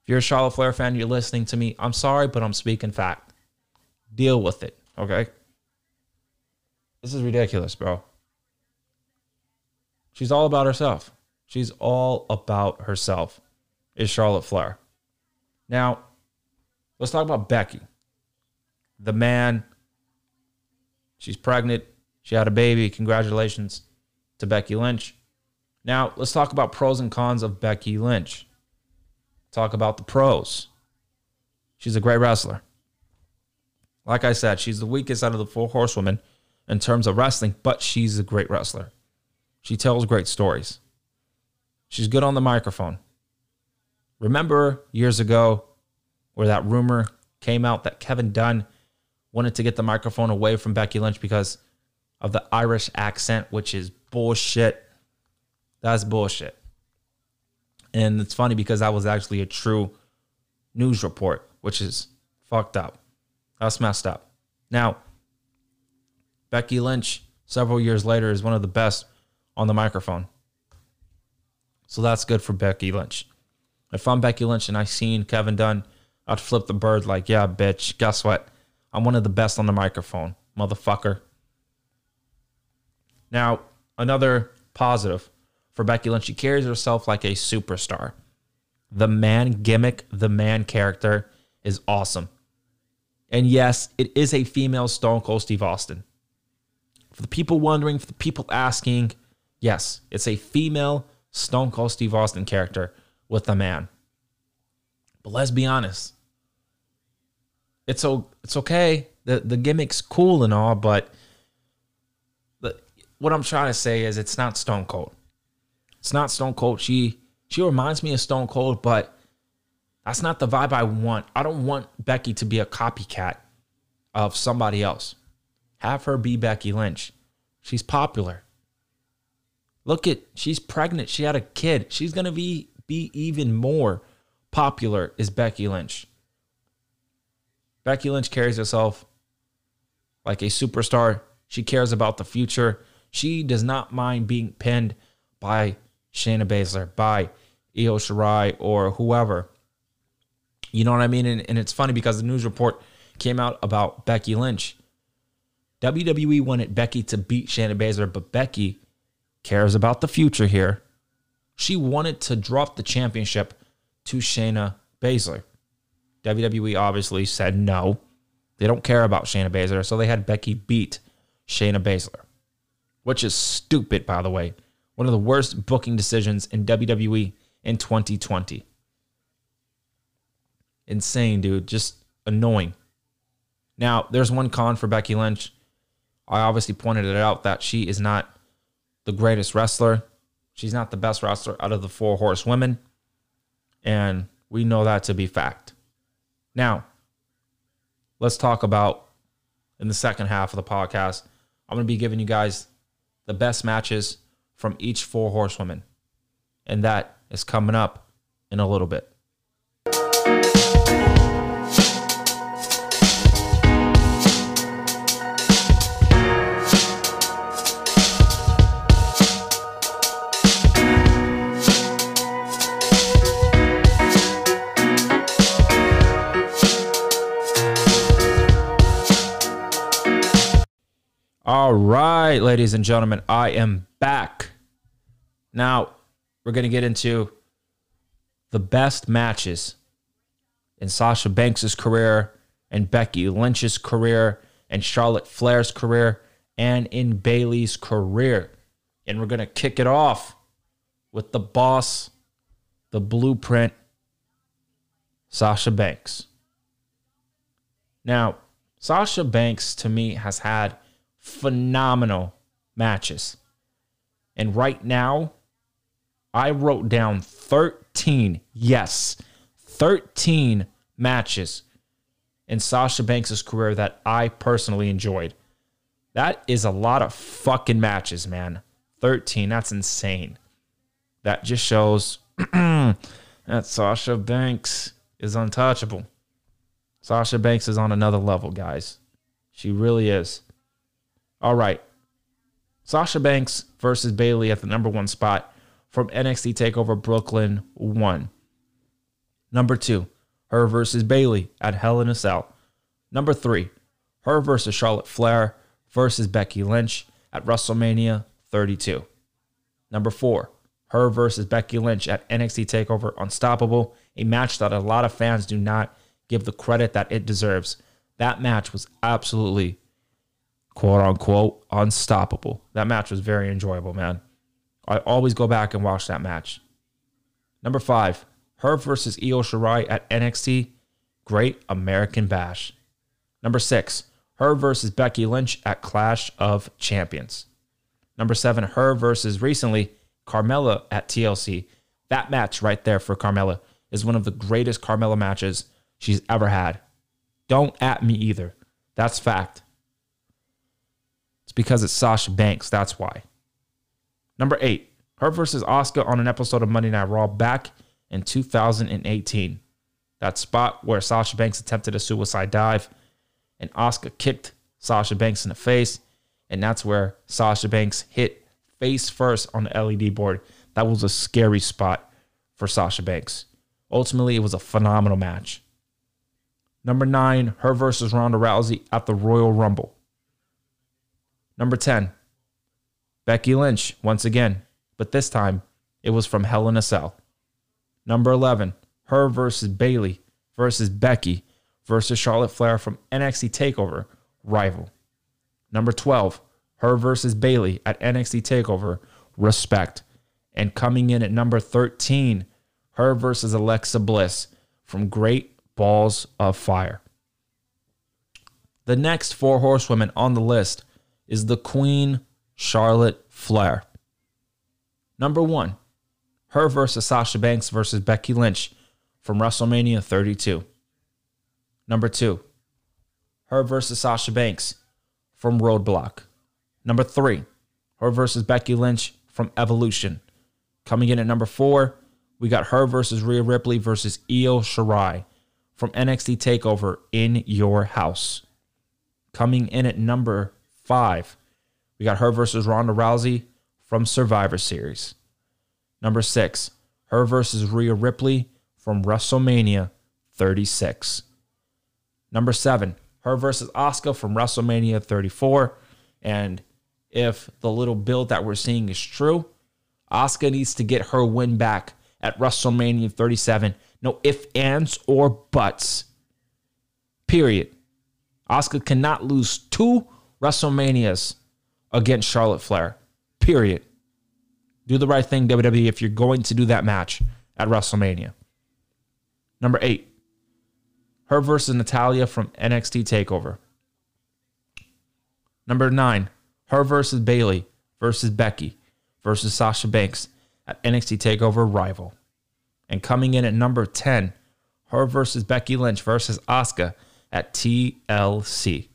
If 0.02 0.10
you're 0.10 0.18
a 0.18 0.22
Charlotte 0.22 0.52
Flair 0.52 0.74
fan, 0.74 0.96
you're 0.96 1.08
listening 1.08 1.46
to 1.46 1.56
me. 1.56 1.76
I'm 1.80 1.94
sorry, 1.94 2.28
but 2.28 2.44
I'm 2.44 2.52
speaking 2.52 2.92
fact. 2.92 3.32
Deal 4.14 4.42
with 4.42 4.64
it, 4.64 4.78
okay? 4.98 5.28
This 7.02 7.14
is 7.14 7.22
ridiculous, 7.22 7.76
bro. 7.76 8.04
She's 10.12 10.32
all 10.32 10.48
about 10.48 10.66
herself. 10.66 11.12
She's 11.46 11.72
all 11.80 12.26
about 12.30 12.82
herself, 12.82 13.40
is 13.96 14.10
Charlotte 14.10 14.44
Flair. 14.44 14.80
Now, 15.70 16.00
let's 17.00 17.12
talk 17.12 17.24
about 17.24 17.48
Becky. 17.48 17.80
The 19.00 19.14
man, 19.14 19.64
she's 21.20 21.38
pregnant. 21.38 21.84
She 22.24 22.36
had 22.36 22.48
a 22.48 22.52
baby. 22.52 22.90
Congratulations 22.90 23.84
to 24.40 24.48
Becky 24.48 24.76
Lynch. 24.76 25.16
Now, 25.86 26.14
let's 26.16 26.32
talk 26.32 26.52
about 26.52 26.72
pros 26.72 27.00
and 27.00 27.12
cons 27.12 27.44
of 27.44 27.60
Becky 27.60 27.98
Lynch. 27.98 28.48
Talk 29.52 29.74
about 29.74 29.98
the 29.98 30.04
pros. 30.04 30.70
She's 31.78 31.96
a 31.96 32.02
great 32.02 32.18
wrestler. 32.18 32.62
Like 34.06 34.24
I 34.24 34.34
said, 34.34 34.60
she's 34.60 34.80
the 34.80 34.86
weakest 34.86 35.24
out 35.24 35.34
of 35.34 35.38
the 35.38 35.46
four 35.46 35.68
horsewomen 35.68 36.20
in 36.68 36.80
terms 36.80 37.08
of 37.08 37.18
wrestling, 37.18 37.56
but 37.62 37.82
she's 37.82 38.18
a 38.18 38.24
great 38.24 38.50
wrestler. 38.50 38.92
She 39.62 39.78
tells 39.78 40.06
great 40.06 40.28
stories. 40.28 40.80
She's 41.90 42.08
good 42.08 42.24
on 42.24 42.34
the 42.34 42.42
microphone. 42.42 43.00
Remember 44.20 44.84
years 44.92 45.20
ago 45.20 45.66
where 46.34 46.48
that 46.48 46.66
rumor 46.66 47.08
came 47.40 47.66
out 47.66 47.84
that 47.84 48.00
Kevin 48.00 48.32
Dunn 48.32 48.66
wanted 49.32 49.56
to 49.56 49.64
get 49.64 49.76
the 49.76 49.84
microphone 49.84 50.30
away 50.30 50.56
from 50.56 50.74
Becky 50.74 51.00
Lynch 51.00 51.20
because 51.20 51.58
of 52.24 52.32
the 52.32 52.44
Irish 52.52 52.90
accent, 52.96 53.48
which 53.52 53.76
is 53.76 53.90
bullshit. 53.90 54.82
That's 55.82 56.06
bullshit. 56.06 56.58
And 57.94 58.20
it's 58.22 58.34
funny 58.34 58.56
because 58.56 58.80
that 58.80 58.94
was 58.94 59.06
actually 59.06 59.42
a 59.42 59.46
true 59.46 59.92
news 60.74 61.04
report, 61.04 61.48
which 61.62 61.82
is 61.82 62.08
fucked 62.50 62.78
up. 62.78 62.98
That's 63.60 63.80
messed 63.80 64.08
up. 64.08 64.32
Now, 64.72 64.98
Becky 66.50 66.80
Lynch, 66.80 67.24
several 67.46 67.80
years 67.80 68.06
later, 68.06 68.32
is 68.32 68.42
one 68.42 68.54
of 68.54 68.62
the 68.62 68.68
best 68.68 69.06
on 69.56 69.68
the 69.68 69.74
microphone. 69.74 70.28
So 71.88 72.02
that's 72.02 72.26
good 72.26 72.42
for 72.42 72.54
Becky 72.54 72.92
Lynch. 72.92 73.28
If 73.92 74.08
I'm 74.08 74.22
Becky 74.22 74.46
Lynch 74.46 74.70
and 74.70 74.78
I 74.78 74.86
seen 74.86 75.26
Kevin 75.26 75.56
Dunn, 75.56 75.84
I'd 76.26 76.40
flip 76.40 76.66
the 76.66 76.74
bird 76.74 77.06
like, 77.06 77.30
yeah, 77.30 77.46
bitch, 77.46 77.98
guess 77.98 78.24
what? 78.24 78.48
I'm 78.92 79.04
one 79.04 79.16
of 79.16 79.24
the 79.24 79.30
best 79.30 79.60
on 79.60 79.66
the 79.68 79.74
microphone, 79.74 80.36
motherfucker. 80.58 81.20
Now, 83.34 83.62
another 83.98 84.52
positive 84.74 85.30
for 85.74 85.84
Becky 85.84 86.10
Lynch. 86.10 86.26
She 86.26 86.36
carries 86.36 86.66
herself 86.66 87.08
like 87.08 87.26
a 87.26 87.32
superstar. 87.32 88.14
The 88.92 89.08
man 89.08 89.64
gimmick, 89.64 90.06
the 90.12 90.30
man 90.30 90.66
character 90.66 91.30
is 91.64 91.82
awesome. 91.88 92.30
And 93.30 93.48
yes, 93.48 93.90
it 93.98 94.16
is 94.16 94.34
a 94.34 94.44
female 94.44 94.88
Stone 94.88 95.22
Cold 95.22 95.42
Steve 95.42 95.64
Austin. 95.64 96.04
For 97.12 97.24
the 97.24 97.28
people 97.28 97.60
wondering, 97.60 97.98
for 97.98 98.06
the 98.06 98.14
people 98.14 98.46
asking, 98.52 99.14
yes, 99.60 100.02
it's 100.12 100.28
a 100.28 100.36
female 100.36 101.08
Stone 101.32 101.72
Cold 101.72 101.92
Steve 101.92 102.14
Austin 102.14 102.46
character 102.46 102.94
with 103.28 103.50
a 103.50 103.56
man. 103.56 103.90
But 105.24 105.32
let's 105.32 105.50
be 105.50 105.66
honest. 105.66 106.14
It's 107.88 108.06
o- 108.06 108.28
it's 108.44 108.56
okay. 108.58 109.08
The 109.26 109.40
the 109.40 109.58
gimmick's 109.58 110.02
cool 110.02 110.44
and 110.44 110.54
all, 110.54 110.76
but 110.76 111.10
what 113.24 113.32
I'm 113.32 113.42
trying 113.42 113.68
to 113.68 113.74
say 113.74 114.04
is 114.04 114.18
it's 114.18 114.38
not 114.38 114.58
Stone 114.58 114.84
Cold. 114.84 115.14
It's 116.00 116.12
not 116.12 116.30
Stone 116.30 116.56
Cold. 116.56 116.82
She 116.82 117.22
she 117.48 117.62
reminds 117.62 118.04
me 118.04 118.12
of 118.14 118.20
Stone 118.20 118.48
Cold, 118.48 118.82
but 118.82 119.18
that's 120.06 120.22
not 120.22 120.40
the 120.40 120.48
vibe 120.48 120.74
I 120.74 120.84
want. 120.84 121.26
I 121.34 121.42
don't 121.42 121.66
want 121.66 121.88
Becky 122.04 122.34
to 122.34 122.46
be 122.46 122.60
a 122.60 122.66
copycat 122.66 123.38
of 124.14 124.36
somebody 124.36 124.84
else. 124.84 125.16
Have 125.78 126.04
her 126.04 126.18
be 126.18 126.36
Becky 126.36 126.74
Lynch. 126.74 127.14
She's 127.62 127.82
popular. 127.82 128.44
Look 129.86 130.06
at 130.06 130.20
she's 130.36 130.60
pregnant. 130.60 131.08
She 131.08 131.24
had 131.24 131.38
a 131.38 131.42
kid. 131.42 131.94
She's 131.94 132.12
gonna 132.12 132.34
be 132.34 132.72
be 132.88 133.10
even 133.14 133.54
more 133.54 134.02
popular 134.52 135.14
as 135.18 135.30
Becky 135.30 135.70
Lynch. 135.70 136.08
Becky 137.86 138.10
Lynch 138.10 138.30
carries 138.32 138.58
herself 138.58 139.06
like 140.26 140.42
a 140.42 140.48
superstar. 140.48 141.22
She 141.48 141.64
cares 141.64 141.94
about 141.94 142.18
the 142.18 142.26
future. 142.26 142.84
She 143.14 143.44
does 143.44 143.64
not 143.64 143.94
mind 143.94 144.26
being 144.26 144.54
pinned 144.54 144.96
by 145.40 145.76
Shayna 146.12 146.46
Baszler, 146.46 146.96
by 146.96 147.30
Io 147.78 147.98
Shirai, 147.98 148.56
or 148.58 148.92
whoever. 148.92 149.50
You 150.72 150.84
know 150.84 150.92
what 150.92 151.02
I 151.02 151.08
mean? 151.08 151.28
And, 151.28 151.48
and 151.48 151.60
it's 151.60 151.72
funny 151.72 151.94
because 151.94 152.18
the 152.18 152.26
news 152.26 152.44
report 152.44 152.82
came 153.20 153.40
out 153.40 153.60
about 153.62 154.08
Becky 154.08 154.34
Lynch. 154.34 154.76
WWE 155.82 156.42
wanted 156.42 156.74
Becky 156.74 157.04
to 157.04 157.18
beat 157.18 157.48
Shayna 157.48 157.78
Baszler, 157.78 158.12
but 158.12 158.32
Becky 158.32 158.80
cares 159.44 159.76
about 159.76 160.02
the 160.02 160.08
future 160.08 160.48
here. 160.48 160.82
She 161.56 161.76
wanted 161.76 162.20
to 162.22 162.36
drop 162.36 162.78
the 162.78 162.84
championship 162.84 163.54
to 164.06 164.18
Shayna 164.18 164.76
Baszler. 165.02 165.44
WWE 166.24 166.80
obviously 166.80 167.26
said 167.26 167.56
no. 167.56 168.00
They 168.58 168.66
don't 168.66 168.84
care 168.84 169.04
about 169.04 169.26
Shayna 169.26 169.52
Baszler, 169.52 169.86
so 169.86 169.98
they 169.98 170.08
had 170.08 170.26
Becky 170.26 170.56
beat 170.56 170.98
Shayna 171.48 171.78
Baszler, 171.84 172.22
which 173.04 173.24
is 173.24 173.36
stupid, 173.36 174.06
by 174.06 174.22
the 174.22 174.30
way. 174.30 174.54
One 174.96 175.08
of 175.08 175.12
the 175.12 175.18
worst 175.18 175.66
booking 175.66 175.96
decisions 175.96 176.46
in 176.48 176.66
WWE 176.66 177.34
in 177.64 177.78
2020. 177.78 178.66
Insane, 180.88 181.42
dude. 181.42 181.68
Just 181.68 181.96
annoying. 182.26 182.74
Now, 183.78 184.08
there's 184.12 184.32
one 184.32 184.50
con 184.50 184.76
for 184.76 184.88
Becky 184.88 185.16
Lynch. 185.16 185.54
I 186.28 186.42
obviously 186.42 186.76
pointed 186.76 187.06
it 187.06 187.16
out 187.16 187.44
that 187.44 187.62
she 187.62 187.84
is 187.84 188.00
not 188.00 188.38
the 189.06 189.12
greatest 189.12 189.56
wrestler. 189.56 190.04
She's 190.54 190.74
not 190.74 190.92
the 190.92 190.98
best 190.98 191.24
wrestler 191.24 191.56
out 191.60 191.72
of 191.72 191.82
the 191.82 191.90
four 191.90 192.18
horsewomen. 192.18 192.80
And 193.84 194.28
we 194.50 194.64
know 194.64 194.84
that 194.84 195.04
to 195.04 195.14
be 195.14 195.28
fact. 195.28 195.74
Now, 196.56 196.86
let's 198.20 198.38
talk 198.38 198.64
about 198.64 199.10
in 199.80 199.88
the 199.88 199.94
second 199.94 200.28
half 200.28 200.54
of 200.54 200.58
the 200.58 200.64
podcast. 200.64 201.24
I'm 201.68 201.76
going 201.76 201.86
to 201.86 201.92
be 201.92 201.98
giving 201.98 202.20
you 202.20 202.26
guys 202.26 202.68
the 203.26 203.34
best 203.34 203.64
matches 203.64 204.18
from 204.56 204.76
each 204.80 205.04
four 205.04 205.32
horsewomen. 205.32 205.84
And 206.66 206.84
that 206.84 207.18
is 207.30 207.44
coming 207.44 207.76
up 207.76 208.12
in 208.52 208.60
a 208.60 208.68
little 208.68 208.88
bit. 208.88 209.13
All 231.74 231.80
right, 231.80 232.40
ladies 232.40 232.76
and 232.76 232.84
gentlemen, 232.86 233.24
I 233.28 233.50
am 233.50 233.88
back. 234.00 234.52
Now, 235.54 235.96
we're 236.46 236.52
going 236.52 236.66
to 236.66 236.70
get 236.70 236.84
into 236.84 237.32
the 238.52 238.60
best 238.60 239.10
matches 239.10 239.74
in 240.78 240.88
Sasha 240.88 241.30
Banks' 241.30 241.74
career 241.74 242.32
and 242.70 242.92
Becky 242.92 243.28
Lynch's 243.28 243.80
career 243.80 244.40
and 244.70 244.84
Charlotte 244.84 245.28
Flair's 245.28 245.72
career 245.72 246.22
and 246.60 246.86
in 246.92 247.18
Bayley's 247.18 247.76
career. 247.76 248.52
And 249.08 249.20
we're 249.20 249.26
going 249.26 249.40
to 249.40 249.48
kick 249.48 249.80
it 249.80 249.88
off 249.88 250.36
with 251.12 251.32
the 251.32 251.40
boss, 251.40 252.12
the 252.92 253.02
blueprint, 253.02 253.74
Sasha 255.28 255.72
Banks. 255.72 256.28
Now, 258.06 258.36
Sasha 258.78 259.24
Banks 259.24 259.74
to 259.78 259.90
me 259.90 260.14
has 260.14 260.38
had 260.38 260.78
phenomenal 261.24 262.36
matches. 262.76 263.38
And 264.36 264.56
right 264.56 264.84
now, 264.84 265.32
I 266.34 266.52
wrote 266.52 266.90
down 266.90 267.22
13, 267.22 268.42
yes, 268.52 269.16
13 269.58 270.68
matches 270.98 271.64
in 272.48 272.60
Sasha 272.60 273.04
Banks' 273.04 273.42
career 273.42 273.74
that 273.74 274.02
I 274.06 274.28
personally 274.28 274.90
enjoyed. 274.90 275.34
That 276.14 276.44
is 276.48 276.66
a 276.66 276.72
lot 276.72 277.02
of 277.02 277.14
fucking 277.14 277.80
matches, 277.80 278.28
man. 278.28 278.62
13, 279.00 279.50
that's 279.50 279.72
insane. 279.72 280.38
That 281.24 281.44
just 281.44 281.64
shows 281.66 282.20
that 282.52 282.98
Sasha 283.64 284.18
Banks 284.18 284.94
is 285.20 285.36
untouchable. 285.36 286.06
Sasha 287.02 287.40
Banks 287.40 287.68
is 287.68 287.78
on 287.78 287.92
another 287.92 288.18
level, 288.18 288.52
guys. 288.52 288.98
She 289.52 289.72
really 289.72 290.10
is. 290.10 290.42
All 291.44 291.56
right. 291.56 291.82
Sasha 292.86 293.20
Banks 293.20 293.66
versus 293.80 294.14
Bayley 294.14 294.50
at 294.50 294.62
the 294.62 294.68
number 294.68 294.88
one 294.88 295.08
spot 295.08 295.54
from 295.90 296.08
NXT 296.10 296.54
TakeOver 296.54 297.00
Brooklyn 297.00 297.64
1. 297.74 298.30
Number 299.52 299.76
two, 299.76 300.08
her 300.48 300.68
versus 300.68 301.04
Bayley 301.04 301.52
at 301.60 301.76
Hell 301.76 302.00
in 302.00 302.08
a 302.08 302.16
Cell. 302.16 302.48
Number 303.12 303.34
three, 303.34 303.70
her 304.22 304.40
versus 304.40 304.74
Charlotte 304.74 305.06
Flair 305.06 305.58
versus 305.90 306.28
Becky 306.28 306.64
Lynch 306.64 307.08
at 307.34 307.46
WrestleMania 307.46 308.24
32. 308.50 309.06
Number 309.92 310.10
four, 310.10 310.50
her 310.88 311.10
versus 311.10 311.46
Becky 311.46 311.78
Lynch 311.78 312.08
at 312.08 312.28
NXT 312.30 312.66
TakeOver 312.66 313.14
Unstoppable, 313.18 313.96
a 314.16 314.24
match 314.24 314.60
that 314.60 314.72
a 314.72 314.80
lot 314.80 315.04
of 315.04 315.14
fans 315.14 315.46
do 315.46 315.58
not 315.58 315.98
give 316.30 316.46
the 316.46 316.54
credit 316.54 316.94
that 316.94 317.12
it 317.12 317.26
deserves. 317.26 317.78
That 318.18 318.42
match 318.42 318.72
was 318.72 318.88
absolutely 319.04 319.80
quote 320.76 321.02
unquote 321.02 321.66
unstoppable. 321.72 322.64
That 322.74 322.88
match 322.88 323.12
was 323.12 323.20
very 323.20 323.50
enjoyable, 323.50 323.94
man. 323.94 324.22
I 324.88 324.98
always 324.98 325.34
go 325.34 325.48
back 325.48 325.74
and 325.74 325.84
watch 325.84 326.08
that 326.08 326.22
match. 326.22 326.62
Number 327.62 327.80
five, 327.80 328.26
her 328.58 328.78
versus 328.78 329.18
Io 329.22 329.42
Shirai 329.42 329.86
at 329.90 330.10
NXT 330.10 330.70
Great 331.26 331.62
American 331.70 332.28
Bash. 332.28 332.74
Number 333.42 333.60
six, 333.60 334.06
her 334.36 334.56
versus 334.56 334.92
Becky 334.92 335.26
Lynch 335.26 335.62
at 335.66 335.82
Clash 335.82 336.32
of 336.38 336.70
Champions. 336.78 337.46
Number 338.18 338.34
seven, 338.34 338.64
her 338.64 338.94
versus 338.94 339.42
recently 339.42 339.92
Carmella 340.28 340.84
at 340.92 341.08
TLC. 341.08 341.66
That 342.10 342.30
match 342.30 342.62
right 342.62 342.84
there 342.84 343.00
for 343.00 343.16
Carmella 343.16 343.60
is 343.92 344.06
one 344.06 344.16
of 344.16 344.24
the 344.24 344.32
greatest 344.32 344.82
Carmella 344.82 345.18
matches 345.18 345.66
she's 345.98 346.22
ever 346.30 346.50
had. 346.50 346.80
Don't 347.48 347.76
at 347.82 348.04
me 348.04 348.14
either. 348.14 348.56
That's 348.96 349.20
fact. 349.20 349.63
It's 351.54 351.56
because 351.56 351.84
it's 351.84 351.94
Sasha 351.94 352.32
Banks. 352.32 352.72
That's 352.72 352.98
why. 352.98 353.22
Number 354.40 354.58
eight, 354.60 354.92
her 355.18 355.30
versus 355.30 355.64
Asuka 355.64 356.04
on 356.08 356.20
an 356.20 356.28
episode 356.28 356.64
of 356.64 356.70
Monday 356.70 356.90
Night 356.90 357.10
Raw 357.10 357.28
back 357.28 357.70
in 358.10 358.24
2018. 358.24 359.60
That 360.20 360.40
spot 360.40 360.84
where 360.84 361.00
Sasha 361.00 361.38
Banks 361.38 361.60
attempted 361.60 361.94
a 361.94 362.00
suicide 362.00 362.50
dive 362.50 362.90
and 363.60 363.72
Asuka 363.74 364.18
kicked 364.18 364.54
Sasha 364.80 365.14
Banks 365.14 365.46
in 365.46 365.50
the 365.50 365.56
face. 365.56 366.00
And 366.50 366.64
that's 366.64 366.84
where 366.84 367.18
Sasha 367.28 367.70
Banks 367.70 368.06
hit 368.10 368.48
face 368.80 369.12
first 369.12 369.48
on 369.54 369.66
the 369.66 369.80
LED 369.80 370.16
board. 370.16 370.42
That 370.74 370.88
was 370.88 371.04
a 371.04 371.10
scary 371.10 371.60
spot 371.60 372.12
for 372.56 372.66
Sasha 372.66 373.04
Banks. 373.04 373.46
Ultimately, 373.92 374.36
it 374.36 374.40
was 374.40 374.56
a 374.56 374.60
phenomenal 374.60 375.18
match. 375.20 375.62
Number 376.84 377.06
nine, 377.06 377.54
her 377.60 377.76
versus 377.76 378.12
Ronda 378.12 378.40
Rousey 378.40 378.82
at 378.92 379.06
the 379.06 379.14
Royal 379.14 379.54
Rumble. 379.54 379.96
Number 381.58 381.76
10, 381.76 382.12
Becky 383.26 383.56
Lynch, 383.56 383.96
once 384.02 384.26
again, 384.26 384.64
but 384.98 385.12
this 385.12 385.30
time 385.30 385.62
it 386.02 386.10
was 386.10 386.26
from 386.26 386.44
Hell 386.44 386.68
in 386.68 386.78
a 386.78 386.82
Cell. 386.82 387.16
Number 388.06 388.32
11, 388.32 388.74
her 389.06 389.30
versus 389.30 389.70
Bayley 389.70 390.22
versus 390.58 390.90
Becky 390.90 391.44
versus 391.86 392.20
Charlotte 392.20 392.52
Flair 392.52 392.78
from 392.78 392.98
NXT 393.12 393.52
TakeOver 393.52 394.06
Rival. 394.44 394.90
Number 395.72 395.92
12, 395.92 396.42
her 396.78 396.98
versus 396.98 397.36
Bayley 397.36 397.80
at 397.86 398.00
NXT 398.00 398.42
TakeOver 398.42 399.00
Respect. 399.38 400.04
And 400.54 400.76
coming 400.76 401.10
in 401.10 401.24
at 401.24 401.32
number 401.32 401.60
13, 401.60 402.46
her 402.92 403.16
versus 403.16 403.54
Alexa 403.54 404.00
Bliss 404.00 404.48
from 404.84 405.10
Great 405.10 405.58
Balls 405.76 406.28
of 406.40 406.56
Fire. 406.56 407.02
The 408.86 408.96
next 408.96 409.34
four 409.34 409.60
horsewomen 409.60 410.12
on 410.16 410.34
the 410.34 410.42
list 410.42 410.84
is 411.34 411.48
the 411.48 411.58
Queen 411.58 412.20
Charlotte 412.54 413.26
Flair. 413.28 413.86
Number 415.18 415.42
one, 415.42 415.78
her 416.50 416.70
versus 416.70 417.08
Sasha 417.08 417.40
Banks 417.40 417.72
versus 417.72 418.02
Becky 418.02 418.36
Lynch 418.36 418.72
from 419.20 419.40
WrestleMania 419.40 420.04
32. 420.04 420.64
Number 421.88 422.08
two, 422.08 422.40
her 423.46 423.64
versus 423.64 424.00
Sasha 424.00 424.32
Banks 424.32 424.76
from 425.34 425.60
Roadblock. 425.60 426.20
Number 426.86 427.04
three, 427.04 427.46
her 427.96 428.12
versus 428.12 428.44
Becky 428.44 428.76
Lynch 428.76 429.16
from 429.26 429.52
Evolution. 429.58 430.22
Coming 430.86 431.10
in 431.10 431.18
at 431.18 431.26
number 431.26 431.48
four, 431.48 431.96
we 432.38 432.48
got 432.48 432.68
her 432.68 432.86
versus 432.86 433.24
Rhea 433.24 433.42
Ripley 433.42 433.80
versus 433.80 434.20
Io 434.30 434.60
Shirai 434.60 435.26
from 435.74 435.90
NXT 435.94 436.38
TakeOver 436.38 436.98
in 437.12 437.44
Your 437.48 437.86
House. 437.86 438.46
Coming 439.34 439.68
in 439.70 439.88
at 439.88 439.98
number 439.98 440.54
five, 440.94 441.38
we 441.98 442.04
got 442.04 442.20
her 442.20 442.32
versus 442.32 442.68
Ronda 442.68 442.94
Rousey 442.94 443.46
from 443.82 444.06
Survivor 444.06 444.60
Series. 444.60 445.16
Number 446.04 446.22
six, 446.22 446.70
her 447.06 447.26
versus 447.26 447.66
Rhea 447.66 447.96
Ripley 447.96 448.48
from 448.78 449.04
WrestleMania 449.04 449.90
36. 450.36 451.24
Number 452.32 452.54
seven, 452.54 452.96
her 453.22 453.36
versus 453.36 453.72
Asuka 453.74 454.16
from 454.16 454.36
WrestleMania 454.36 455.04
34. 455.04 455.76
And 456.22 456.62
if 457.10 457.50
the 457.62 457.72
little 457.72 457.96
build 457.96 458.30
that 458.30 458.46
we're 458.46 458.54
seeing 458.54 458.88
is 458.88 459.02
true, 459.02 459.48
Asuka 460.12 460.52
needs 460.52 460.76
to 460.76 460.84
get 460.84 461.08
her 461.08 461.26
win 461.26 461.58
back 461.58 461.94
at 462.22 462.38
WrestleMania 462.38 463.12
37. 463.12 463.74
No 464.04 464.20
ifs, 464.22 464.46
ands, 464.54 465.00
or 465.08 465.32
buts. 465.32 466.04
Period. 467.26 467.76
Asuka 468.48 468.86
cannot 468.86 469.24
lose 469.24 469.58
two 469.58 470.08
WrestleManias 470.44 471.36
against 471.94 472.30
Charlotte 472.30 472.60
Flair. 472.60 472.98
Period. 473.40 473.84
Do 474.86 474.98
the 474.98 475.08
right 475.08 475.26
thing, 475.26 475.48
WWE, 475.48 475.88
if 475.88 476.02
you're 476.02 476.10
going 476.10 476.44
to 476.44 476.54
do 476.54 476.66
that 476.66 476.84
match 476.84 477.22
at 477.56 477.70
WrestleMania. 477.70 478.34
Number 479.62 479.80
eight, 479.82 480.10
her 481.28 481.40
versus 481.40 481.74
Natalya 481.74 482.28
from 482.28 482.50
NXT 482.60 483.04
TakeOver. 483.04 483.58
Number 485.66 485.90
nine, 485.90 486.30
her 486.66 486.84
versus 486.84 487.22
Bayley 487.22 487.66
versus 488.02 488.30
Becky 488.30 488.78
versus 489.24 489.54
Sasha 489.54 489.88
Banks 489.88 490.28
at 490.68 490.84
NXT 490.84 491.20
TakeOver 491.20 491.72
Rival. 491.72 492.14
And 492.90 493.02
coming 493.02 493.34
in 493.34 493.46
at 493.46 493.54
number 493.54 493.86
10, 493.86 494.34
her 494.88 495.06
versus 495.06 495.46
Becky 495.46 495.78
Lynch 495.78 496.02
versus 496.02 496.38
Asuka 496.50 496.94
at 497.32 497.54
TLC. 497.54 498.90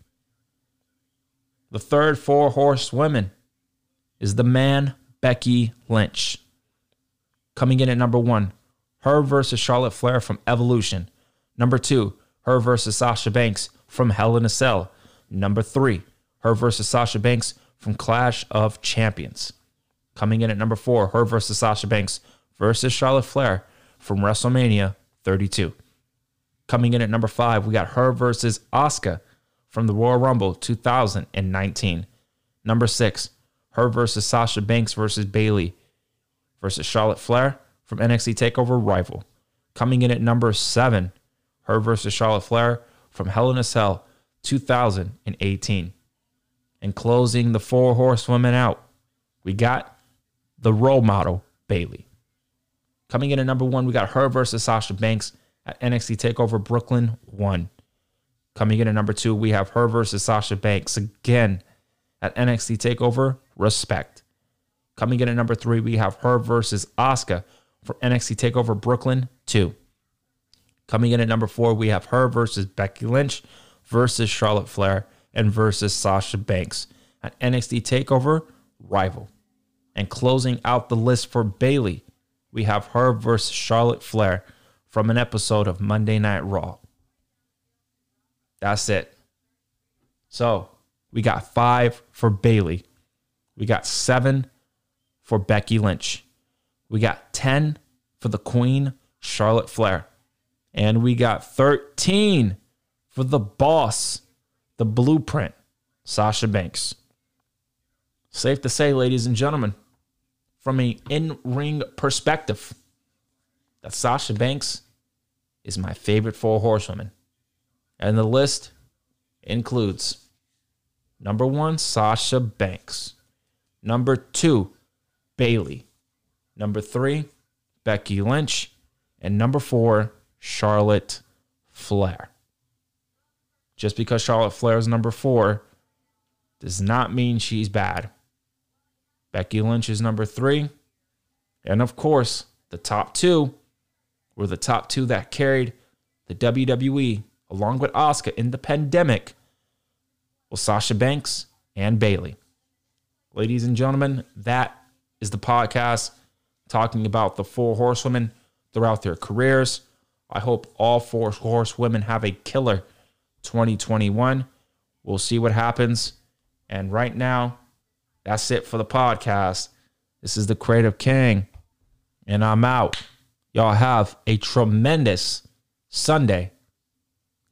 The 1.71 1.79
third 1.79 2.19
four 2.19 2.51
horse 2.51 2.93
women 2.93 3.31
is 4.21 4.35
the 4.35 4.45
man 4.45 4.95
Becky 5.21 5.73
Lynch. 5.89 6.39
Coming 7.55 7.81
in 7.81 7.89
at 7.89 7.99
number 7.99 8.19
one, 8.19 8.53
her 9.01 9.23
versus 9.23 9.61
Charlotte 9.61 9.93
Flair 9.93 10.21
from 10.21 10.39
Evolution. 10.47 11.09
Number 11.57 11.79
two, 11.79 12.15
her 12.43 12.61
versus 12.61 12.97
Sasha 12.97 13.31
Banks 13.31 13.71
from 13.87 14.11
Hell 14.11 14.37
in 14.37 14.45
a 14.45 14.49
Cell. 14.49 14.91
Number 15.31 15.63
three, 15.63 16.03
her 16.39 16.55
versus 16.55 16.89
Sasha 16.89 17.19
Banks 17.19 17.55
from 17.77 17.95
Clash 17.95 18.45
of 18.51 18.81
Champions. 18.81 19.53
Coming 20.15 20.41
in 20.41 20.51
at 20.51 20.59
number 20.59 20.77
four, 20.77 21.09
her 21.09 21.25
versus 21.25 21.59
Sasha 21.59 21.87
Banks 21.87 22.21
versus 22.57 22.93
Charlotte 22.93 23.25
Flair 23.25 23.65
from 23.99 24.19
WrestleMania 24.19 24.97
32. 25.25 25.73
Coming 26.67 26.95
in 26.95 27.03
at 27.03 27.11
number 27.11 27.29
five, 27.29 27.67
we 27.67 27.73
got 27.73 27.89
her 27.89 28.13
versus 28.13 28.61
Asuka 28.73 29.21
from 29.69 29.87
the 29.87 29.95
Royal 29.95 30.19
Rumble 30.19 30.55
2019. 30.55 32.07
Number 32.65 32.87
six, 32.87 33.31
her 33.71 33.89
versus 33.89 34.27
Sasha 34.27 34.61
Banks 34.61 34.95
versus 34.95 35.25
Bayley 35.25 35.75
versus 36.61 36.87
Charlotte 36.87 37.19
Flair 37.19 37.59
from 37.85 37.99
NXT 37.99 38.35
TakeOver 38.35 38.85
Rival. 38.85 39.25
Coming 39.75 40.03
in 40.03 40.11
at 40.11 40.21
number 40.21 40.53
seven, 40.53 41.13
her 41.63 41.81
versus 41.81 42.13
Charlotte 42.13 42.43
Flair 42.43 42.83
from 43.11 43.29
Hell 43.29 43.51
in 43.51 43.59
a 43.59 43.65
Cell 43.65 44.05
2018. 44.43 45.93
And 46.81 46.95
closing 46.95 47.53
the 47.53 47.61
four 47.61 47.95
horsewomen 47.95 48.55
out, 48.55 48.83
we 49.45 49.53
got 49.53 49.99
the 50.59 50.73
role 50.73 51.03
model, 51.03 51.45
Bayley. 51.69 52.07
Coming 53.09 53.31
in 53.31 53.39
at 53.39 53.47
number 53.47 53.65
one, 53.65 53.87
we 53.87 53.93
got 53.93 54.11
her 54.11 54.29
versus 54.29 54.63
Sasha 54.65 54.95
Banks 54.95 55.33
at 55.65 55.81
NXT 55.81 56.17
TakeOver 56.17 56.63
Brooklyn 56.63 57.17
1. 57.27 57.69
Coming 58.59 58.81
in 58.81 58.89
at 58.89 58.95
number 58.95 59.13
two, 59.13 59.37
we 59.37 59.51
have 59.51 59.69
her 59.69 59.87
versus 59.87 60.25
Sasha 60.25 60.57
Banks 60.57 60.97
again 60.97 61.63
at 62.21 62.35
NXT 62.35 62.79
TakeOver. 62.79 63.39
Respect. 63.55 64.25
Coming 64.97 65.21
in 65.21 65.29
at 65.29 65.37
number 65.37 65.55
three, 65.55 65.79
we 65.79 65.97
have 65.99 66.17
her 66.17 66.41
versus 66.41 66.85
Asuka 66.99 67.45
for 67.85 67.95
NXT 68.03 68.35
TakeOver 68.35 68.81
Brooklyn 68.81 69.29
2. 69.47 69.77
Coming 70.89 71.13
in 71.13 71.21
at 71.21 71.29
number 71.29 71.47
four, 71.47 71.73
we 71.73 71.87
have 71.91 72.07
her 72.07 72.27
versus 72.27 72.67
Becky 72.67 73.07
Lynch 73.07 73.45
versus 73.85 74.29
Charlotte 74.29 74.69
Flair 74.69 75.07
and 75.33 75.53
versus 75.53 75.95
Sasha 75.95 76.37
Banks 76.37 76.89
at 77.23 77.39
NXT 77.39 77.83
TakeOver 77.83 78.45
Rival. 78.81 79.29
And 79.95 80.09
closing 80.09 80.61
out 80.65 80.89
the 80.89 80.97
list 80.97 81.31
for 81.31 81.45
Bayley, 81.45 82.05
we 82.51 82.65
have 82.65 82.87
her 82.87 83.13
versus 83.13 83.55
Charlotte 83.55 84.03
Flair 84.03 84.45
from 84.89 85.11
an 85.11 85.17
episode 85.17 85.69
of 85.69 85.81
Monday 85.81 86.19
Night 86.19 86.41
Raw. 86.41 86.79
That's 88.61 88.89
it. 88.89 89.17
So 90.29 90.69
we 91.13 91.23
got 91.23 91.55
five 91.55 92.03
for 92.11 92.31
Bayley. 92.31 92.85
We 93.57 93.67
got 93.67 93.87
seven 93.87 94.47
for 95.23 95.39
Becky 95.39 95.79
Lynch. 95.79 96.25
We 96.89 97.01
got 97.01 97.33
10 97.33 97.79
for 98.21 98.29
the 98.29 98.39
Queen, 98.39 98.95
Charlotte 99.21 99.69
Flair. 99.69 100.07
And 100.73 101.03
we 101.03 101.15
got 101.15 101.45
13 101.45 102.57
for 103.09 103.25
the 103.25 103.39
boss, 103.39 104.23
the 104.77 104.85
blueprint, 104.85 105.55
Sasha 106.05 106.49
Banks. 106.49 106.95
Safe 108.31 108.61
to 108.63 108.69
say, 108.69 108.93
ladies 108.93 109.27
and 109.27 109.35
gentlemen, 109.35 109.75
from 110.61 110.81
an 110.81 110.97
in 111.09 111.39
ring 111.45 111.83
perspective, 111.97 112.75
that 113.83 113.93
Sasha 113.93 114.35
Banks 114.35 114.83
is 115.65 115.79
my 115.79 115.93
favorite 115.93 116.37
four 116.37 116.61
horsewomen. 116.61 117.11
And 117.99 118.17
the 118.17 118.25
list 118.25 118.73
includes 119.43 120.29
number 121.21 121.47
one, 121.47 121.79
Sasha 121.79 122.41
Banks. 122.41 123.15
Number 123.83 124.17
two, 124.17 124.73
Bayley. 125.37 125.87
Number 126.57 126.81
three, 126.81 127.27
Becky 127.85 128.21
Lynch. 128.21 128.73
And 129.21 129.39
number 129.39 129.59
four, 129.59 130.13
Charlotte 130.39 131.23
Flair. 131.71 132.31
Just 133.77 133.97
because 133.97 134.23
Charlotte 134.23 134.53
Flair 134.53 134.79
is 134.79 134.89
number 134.89 135.11
four 135.11 135.63
does 136.61 136.81
not 136.81 137.15
mean 137.15 137.39
she's 137.39 137.69
bad. 137.69 138.11
Becky 139.33 139.63
Lynch 139.63 139.89
is 139.89 140.01
number 140.01 140.25
three. 140.25 140.71
And 141.65 141.81
of 141.81 141.95
course, 141.95 142.47
the 142.71 142.79
top 142.79 143.15
two 143.15 143.55
were 144.35 144.47
the 144.47 144.57
top 144.57 144.89
two 144.89 145.07
that 145.07 145.31
carried 145.31 145.73
the 146.27 146.35
WWE 146.35 147.23
along 147.51 147.79
with 147.79 147.93
Asuka 147.93 148.35
in 148.35 148.51
the 148.51 148.59
pandemic 148.59 149.35
was 150.51 150.61
Sasha 150.61 150.95
Banks 150.95 151.47
and 151.77 151.99
Bayley. 151.99 152.37
Ladies 153.35 153.65
and 153.65 153.77
gentlemen, 153.77 154.25
that 154.37 154.77
is 155.21 155.31
the 155.31 155.39
podcast 155.39 156.11
talking 156.69 157.07
about 157.07 157.37
the 157.37 157.45
four 157.45 157.77
horsewomen 157.77 158.33
throughout 158.73 159.03
their 159.03 159.17
careers. 159.17 159.83
I 160.31 160.41
hope 160.41 160.73
all 160.77 161.01
four 161.01 161.31
horsewomen 161.31 162.03
have 162.03 162.25
a 162.25 162.31
killer 162.31 162.85
2021. 163.43 164.45
We'll 165.03 165.19
see 165.19 165.39
what 165.39 165.53
happens. 165.53 166.15
And 166.69 166.93
right 166.93 167.15
now, 167.15 167.59
that's 168.25 168.51
it 168.51 168.67
for 168.67 168.77
the 168.77 168.85
podcast. 168.85 169.69
This 170.21 170.37
is 170.37 170.47
the 170.49 170.57
Creative 170.57 170.99
King, 170.99 171.47
and 172.27 172.45
I'm 172.45 172.65
out. 172.65 173.03
Y'all 173.53 173.73
have 173.73 174.17
a 174.27 174.37
tremendous 174.37 175.47
Sunday. 175.89 176.51